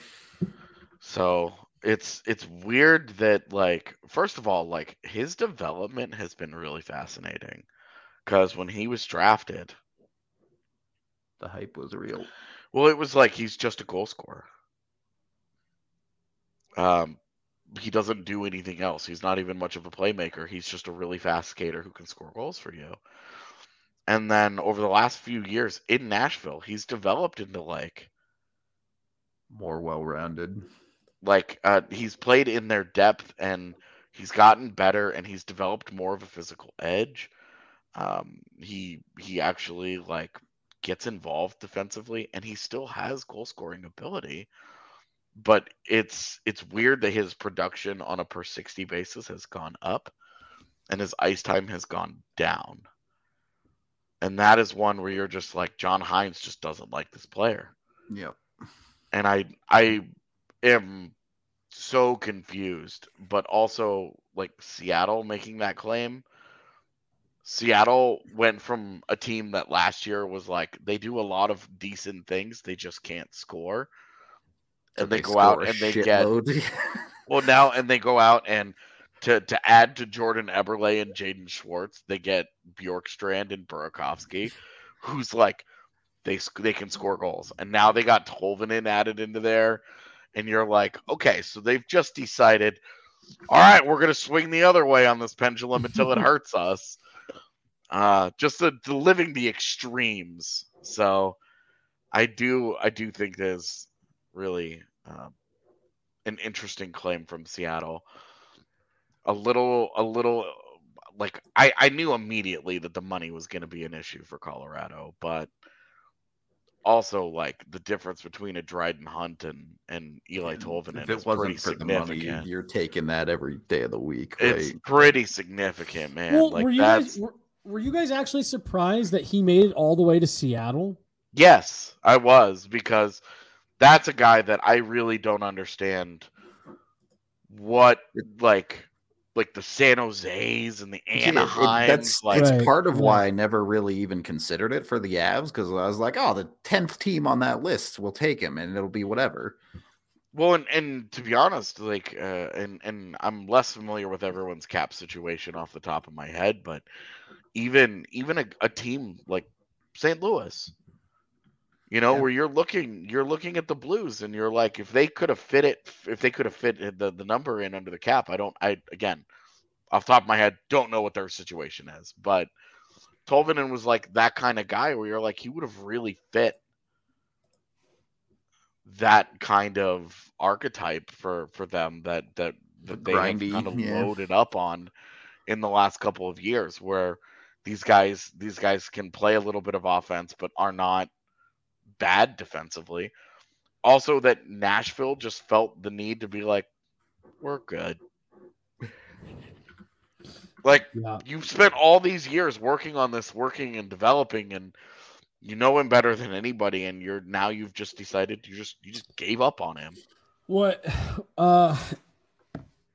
[0.99, 1.53] So
[1.83, 7.63] it's it's weird that like first of all like his development has been really fascinating
[8.25, 9.73] because when he was drafted
[11.39, 12.25] the hype was real.
[12.73, 14.45] Well it was like he's just a goal scorer.
[16.77, 17.17] Um
[17.79, 19.05] he doesn't do anything else.
[19.05, 20.47] He's not even much of a playmaker.
[20.47, 22.95] He's just a really fast skater who can score goals for you.
[24.07, 28.09] And then over the last few years in nashville he's developed into like
[29.49, 30.63] more well-rounded.
[31.21, 33.75] like uh, he's played in their depth and
[34.11, 37.29] he's gotten better and he's developed more of a physical edge.
[37.95, 40.39] Um, he he actually like
[40.85, 44.47] gets involved defensively and he still has goal scoring ability.
[45.35, 50.13] But it's it's weird that his production on a per 60 basis has gone up
[50.89, 52.83] and his ice time has gone down.
[54.21, 57.75] And that is one where you're just like John Hynes just doesn't like this player.
[58.13, 58.35] Yep.
[59.11, 60.01] And I I
[60.61, 61.15] am
[61.71, 66.23] so confused, but also like Seattle making that claim.
[67.47, 71.67] Seattle went from a team that last year was like they do a lot of
[71.77, 73.87] decent things, they just can't score.
[74.97, 76.25] And they, they go out and they get
[77.27, 78.73] well now and they go out and
[79.21, 82.47] to to add to Jordan Eberle and Jaden Schwartz, they get
[82.81, 84.51] Bjorkstrand and Burakovsky,
[85.03, 85.63] who's like
[86.23, 87.53] they they can score goals.
[87.59, 89.81] And now they got Tolvanen added into there
[90.33, 92.79] and you're like, okay, so they've just decided,
[93.49, 96.55] all right, we're going to swing the other way on this pendulum until it hurts
[96.55, 96.97] us.
[97.89, 100.65] Uh, just the, the living the extremes.
[100.81, 101.37] So
[102.11, 103.87] I do, I do think there's
[104.33, 105.33] really um,
[106.25, 108.03] an interesting claim from Seattle.
[109.25, 110.45] A little, a little,
[111.17, 114.37] like I, I knew immediately that the money was going to be an issue for
[114.37, 115.49] Colorado, but
[116.85, 121.03] also like the difference between a Dryden Hunt and and Eli Tolvanen.
[121.03, 124.39] If it wasn't for the money, you're taking that every day of the week.
[124.39, 124.57] Right?
[124.57, 126.35] It's pretty significant, man.
[126.35, 127.33] Well, like were you guys were,
[127.65, 130.97] were you guys actually surprised that he made it all the way to Seattle?
[131.33, 133.21] Yes, I was because
[133.79, 136.25] that's a guy that I really don't understand
[137.57, 137.99] what
[138.39, 138.85] like
[139.35, 141.87] like the San Jose's and the Anaheim.
[141.87, 142.63] that's like, right.
[142.63, 145.97] part of why I never really even considered it for the Avs because I was
[145.97, 149.57] like, oh, the tenth team on that list will take him, and it'll be whatever.
[150.33, 154.65] Well, and, and to be honest, like, uh, and and I'm less familiar with everyone's
[154.65, 156.83] cap situation off the top of my head, but
[157.55, 159.49] even even a, a team like
[159.95, 160.21] St.
[160.21, 160.71] Louis,
[161.89, 162.21] you know, yeah.
[162.21, 165.39] where you're looking, you're looking at the Blues, and you're like, if they could have
[165.39, 168.37] fit it, if they could have fit the the number in under the cap, I
[168.37, 169.25] don't, I again,
[169.91, 172.49] off top of my head, don't know what their situation is, but
[173.27, 176.55] Tolvanen was like that kind of guy where you're like, he would have really fit
[178.97, 182.53] that kind of archetype for for them that that
[182.83, 184.03] that the they grindy, have kind of yeah.
[184.03, 184.89] loaded up on
[185.47, 187.17] in the last couple of years, where
[187.65, 191.09] these guys these guys can play a little bit of offense, but are not
[191.99, 193.11] bad defensively.
[193.83, 196.65] Also, that Nashville just felt the need to be like,
[197.41, 197.99] we're good.
[200.63, 201.19] like yeah.
[201.25, 204.75] you've spent all these years working on this, working and developing, and
[205.41, 208.91] you know him better than anybody, and you're now you've just decided you just you
[208.91, 209.95] just gave up on him.
[210.47, 210.85] What
[211.37, 211.77] uh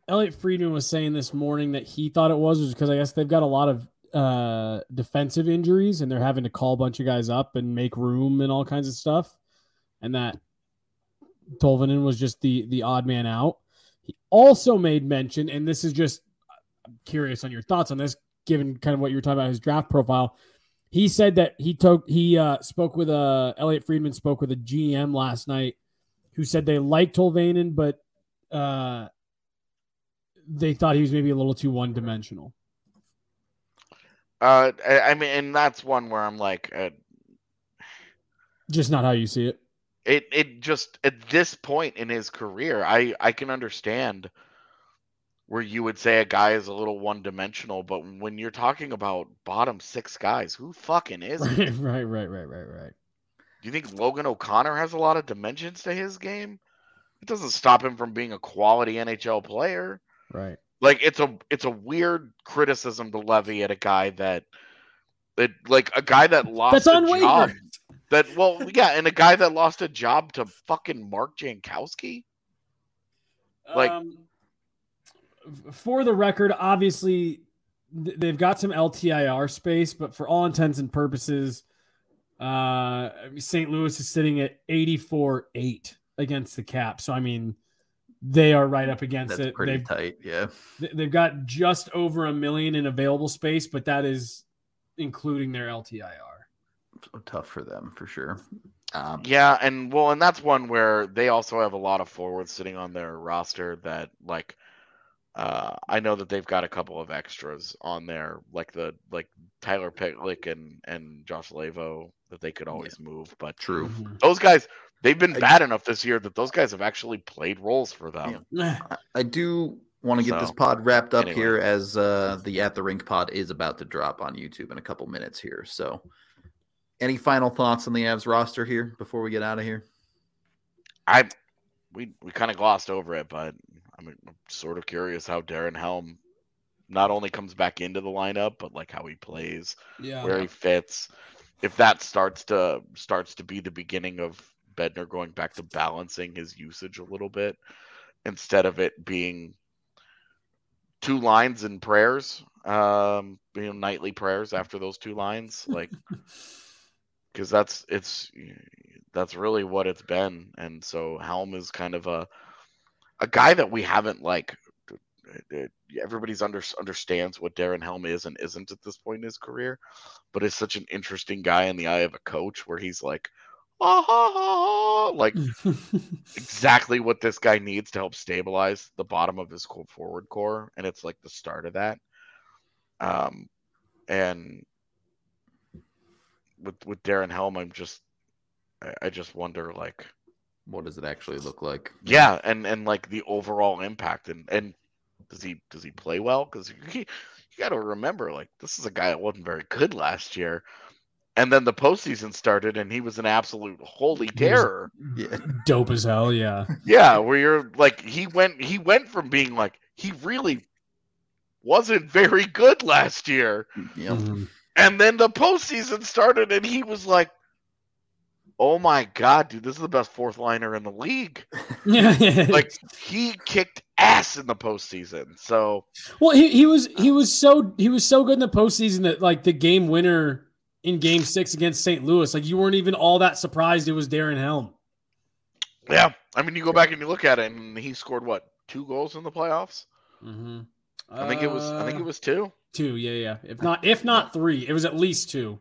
[0.09, 3.13] Elliotte Friedman was saying this morning that he thought it was was because I guess
[3.13, 7.01] they've got a lot of uh, defensive injuries and they're having to call a bunch
[7.01, 9.39] of guys up and make room and all kinds of stuff.
[10.03, 10.39] And that
[11.59, 13.59] Tolvanen was just the the odd man out.
[14.03, 16.23] He also made mention, and this is just
[16.87, 19.49] I'm curious on your thoughts on this, given kind of what you were talking about
[19.49, 20.37] his draft profile.
[20.91, 24.51] He said that he took he uh, spoke with a uh, Elliotte Friedman spoke with
[24.53, 25.77] a GM last night
[26.35, 28.03] who said they liked Tolvanen, but
[28.51, 29.09] uh,
[30.49, 32.55] they thought he was maybe a little too one dimensional.
[34.41, 36.91] Uh, I, mean, and that's one where I'm like, uh,
[38.71, 39.61] just not how you see it.
[40.07, 44.31] It it just at this point in his career, I I can understand
[45.47, 48.93] where you would say a guy is a little one dimensional, but when you're talking
[48.93, 52.93] about bottom six guys, who fucking is right, right, right, right, right, right.
[53.61, 56.59] Do you think Logan O'Connor has a lot of dimensions to his game?
[57.21, 60.01] It doesn't stop him from being a quality NHL player.
[60.33, 64.45] Right like it's a it's a weird criticism to levy at a guy that
[65.37, 67.51] that like a guy that lost That's a job.
[68.11, 72.25] That well, yeah, and a guy that lost a job to fucking Mark Jankowski.
[73.75, 74.19] Like, um,
[75.71, 77.43] for the record, obviously
[77.93, 81.63] they've got some LTIR space, but for all intents and purposes,
[82.41, 83.71] uh, St.
[83.71, 87.01] Louis is sitting at eighty four eight against the cap.
[87.01, 87.55] So I mean,
[88.23, 89.55] they are right up against That's it.
[89.55, 90.17] pretty they've, tight.
[90.23, 90.47] Yeah.
[90.95, 94.45] they've got just over a million in available space, but that is
[94.99, 96.13] including their LTIR.
[97.13, 98.39] So tough for them for sure.
[98.93, 102.51] Um, Yeah, and well, and that's one where they also have a lot of forwards
[102.53, 104.57] sitting on their roster that like
[105.37, 109.29] uh I know that they've got a couple of extras on there, like the like
[109.63, 113.89] Tyler Pitlick and and Josh Leivo that they could always move, but True.
[113.89, 114.19] Mhm.
[114.21, 114.67] those guys
[115.03, 118.11] they've been I- bad enough this year that those guys have actually played roles for
[118.11, 118.45] them.
[118.59, 118.81] I-
[119.15, 121.35] I do want to get this pod wrapped up anyway.
[121.41, 124.79] here as uh, the At the Rink pod is about to drop on YouTube in
[124.79, 125.63] a couple minutes here.
[125.67, 126.01] So,
[127.01, 129.85] any final thoughts on the Avs roster here before we get out of here?
[131.07, 131.29] I
[131.93, 133.55] we we kind of glossed over it, but
[133.99, 134.17] I'm
[134.49, 136.19] sort of curious how Darren Helm
[136.89, 140.25] not only comes back into the lineup, but like how he plays, Yeah.
[140.25, 141.09] where he fits.
[141.63, 144.41] If that starts to starts to be the beginning of
[144.77, 147.57] Bednar going back to balancing his usage a little bit,
[148.25, 149.55] instead of it being
[151.01, 155.91] two lines and prayers, um, you know, nightly prayers after those two lines, like
[157.33, 158.31] because that's it's
[159.13, 160.53] that's really what it's been.
[160.59, 162.27] And so helm is kind of a
[163.21, 164.57] a guy that we haven't like
[166.03, 169.79] everybody's under understands what darren helm is and isn't at this point in his career
[170.33, 173.29] but is such an interesting guy in the eye of a coach where he's like
[173.81, 175.37] ah, ha, ha, ha," like
[176.37, 180.87] exactly what this guy needs to help stabilize the bottom of his forward core and
[180.87, 181.99] it's like the start of that
[183.01, 183.49] um
[184.09, 184.65] and
[186.63, 188.03] with with Darren Helm, I'm just
[188.83, 190.07] I, I just wonder like
[190.67, 191.93] What does it actually look like?
[192.03, 194.75] yeah, and and like the overall impact and and
[195.31, 196.45] does he does he play well?
[196.45, 197.05] Because you, you
[197.59, 200.63] got to remember like this is a guy that wasn't very good last year,
[201.41, 204.91] and then the postseason started and he was an absolute holy terror.
[205.17, 205.37] Yeah.
[205.67, 206.33] Dope as hell.
[206.33, 206.67] Yeah.
[206.85, 210.65] Yeah, where you're like he went he went from being like he really
[211.63, 213.67] wasn't very good last year.
[213.97, 214.11] yeah.
[214.11, 214.49] Mhm.
[214.77, 217.29] And then the postseason started, and he was like,
[218.59, 221.45] "Oh my god, dude, this is the best fourth liner in the league."
[222.51, 225.39] Like he kicked ass in the postseason.
[225.39, 225.85] So
[226.21, 229.21] Well, he, he was he was so he was so good in the postseason that
[229.21, 230.47] like the game winner
[230.83, 232.05] in Game Six against St.
[232.05, 234.71] Louis, like you weren't even all that surprised it was Darren Helm.
[235.91, 238.51] yeah, I mean, you go back and you look at it, and he scored what
[238.69, 239.87] two goals in the playoffs?
[240.25, 240.61] Mm-hmm.
[241.11, 241.65] I think it was.
[241.65, 242.53] I think it was two.
[242.73, 242.97] two.
[242.97, 243.37] Yeah, yeah.
[243.43, 245.59] If not, if not three, it was at least two.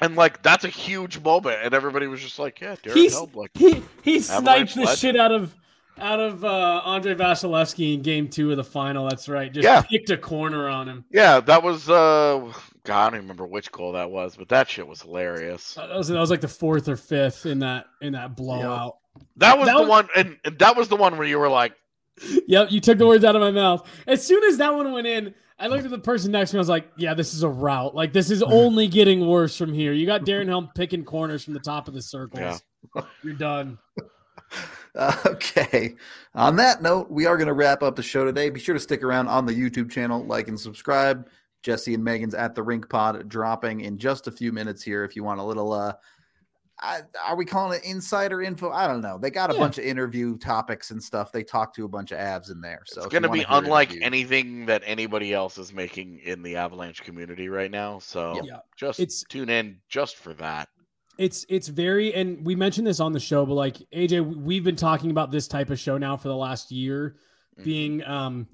[0.00, 3.30] And like that's a huge moment, and everybody was just like, "Yeah, Darren He's- Helm."
[3.34, 4.98] Like, He he sniped the legend.
[4.98, 5.54] shit out of
[5.98, 9.08] out of uh, Andrei Vasilevskiy in Game Two of the final.
[9.08, 9.52] That's right.
[9.52, 9.82] Just Yeah.
[9.82, 11.04] picked a corner on him.
[11.10, 11.88] yeah, that was.
[11.88, 12.52] uh
[12.84, 15.74] God, I don't even remember which goal that was, but that shit was hilarious.
[15.74, 18.96] That was that was like the fourth or fifth in that in that blowout.
[19.36, 21.48] That was That the was- one, and, and that was the one where you were
[21.48, 21.74] like,
[22.48, 23.88] Yep, you took the words out of my mouth.
[24.06, 26.58] As soon as that one went in, I looked at the person next to me.
[26.58, 27.94] I was like, "Yeah, this is a route.
[27.94, 29.92] Like this is only getting worse from here.
[29.92, 32.62] You got Darren Helm picking corners from the top of the circles.
[33.22, 33.78] You're done."
[35.26, 35.94] Okay.
[36.34, 38.50] On that note, we are going to wrap up the show today.
[38.50, 41.28] Be sure to stick around on the YouTube channel, like and subscribe.
[41.62, 45.04] Jesse and Megan's at the Rink Pod dropping in just a few minutes here.
[45.04, 45.94] If you want a little, uh,
[46.80, 48.70] I, are we calling it insider info?
[48.70, 49.16] I don't know.
[49.16, 49.60] They got a Yeah.
[49.60, 51.30] bunch of interview topics and stuff.
[51.30, 52.82] They talk to a bunch of Avs in there.
[52.86, 56.56] So it's going to be unlike interviews- anything that anybody else is making in the
[56.56, 58.00] Avalanche community right now.
[58.00, 58.58] So Yeah.
[58.76, 60.68] just It's- tune in just for that.
[61.18, 64.76] It's it's very and we mentioned this on the show, but like AJ, we've been
[64.76, 67.16] talking about this type of show now for the last year,
[67.60, 67.64] Mhm.
[67.64, 68.46] being um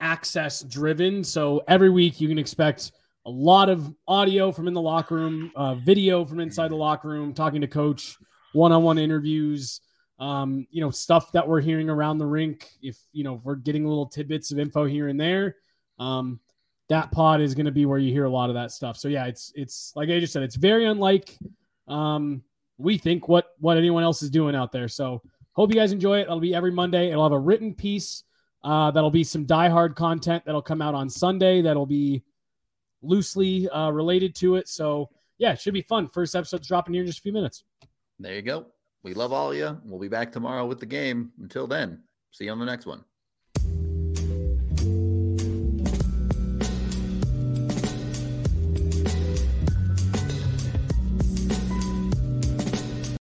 [0.00, 1.22] access driven.
[1.22, 2.92] So every week you can expect
[3.26, 7.08] a lot of audio from in the locker room, uh, video from inside the locker
[7.08, 8.16] room, talking to coach,
[8.54, 9.82] one-on-one interviews,
[10.18, 12.70] um, you know, stuff that we're hearing around the rink.
[12.82, 15.56] If you know, if we're getting little tidbits of info here and there,
[15.98, 16.40] um,
[16.88, 18.96] that pod is going to be where you hear a lot of that stuff.
[18.96, 21.36] So yeah, it's it's like I just said, it's very unlike
[21.90, 22.42] um,
[22.78, 24.88] we think what what anyone else is doing out there.
[24.88, 25.22] So
[25.52, 26.22] hope you guys enjoy it.
[26.22, 27.10] It'll be every Monday.
[27.10, 28.24] It'll have a written piece.
[28.62, 31.62] Uh, that'll be some diehard content that'll come out on Sunday.
[31.62, 32.22] That'll be
[33.02, 34.68] loosely uh, related to it.
[34.68, 36.08] So yeah, it should be fun.
[36.08, 37.64] First episode's dropping here in just a few minutes.
[38.18, 38.66] There you go.
[39.02, 39.78] We love all of you.
[39.84, 41.32] We'll be back tomorrow with the game.
[41.40, 43.02] Until then, see you on the next one.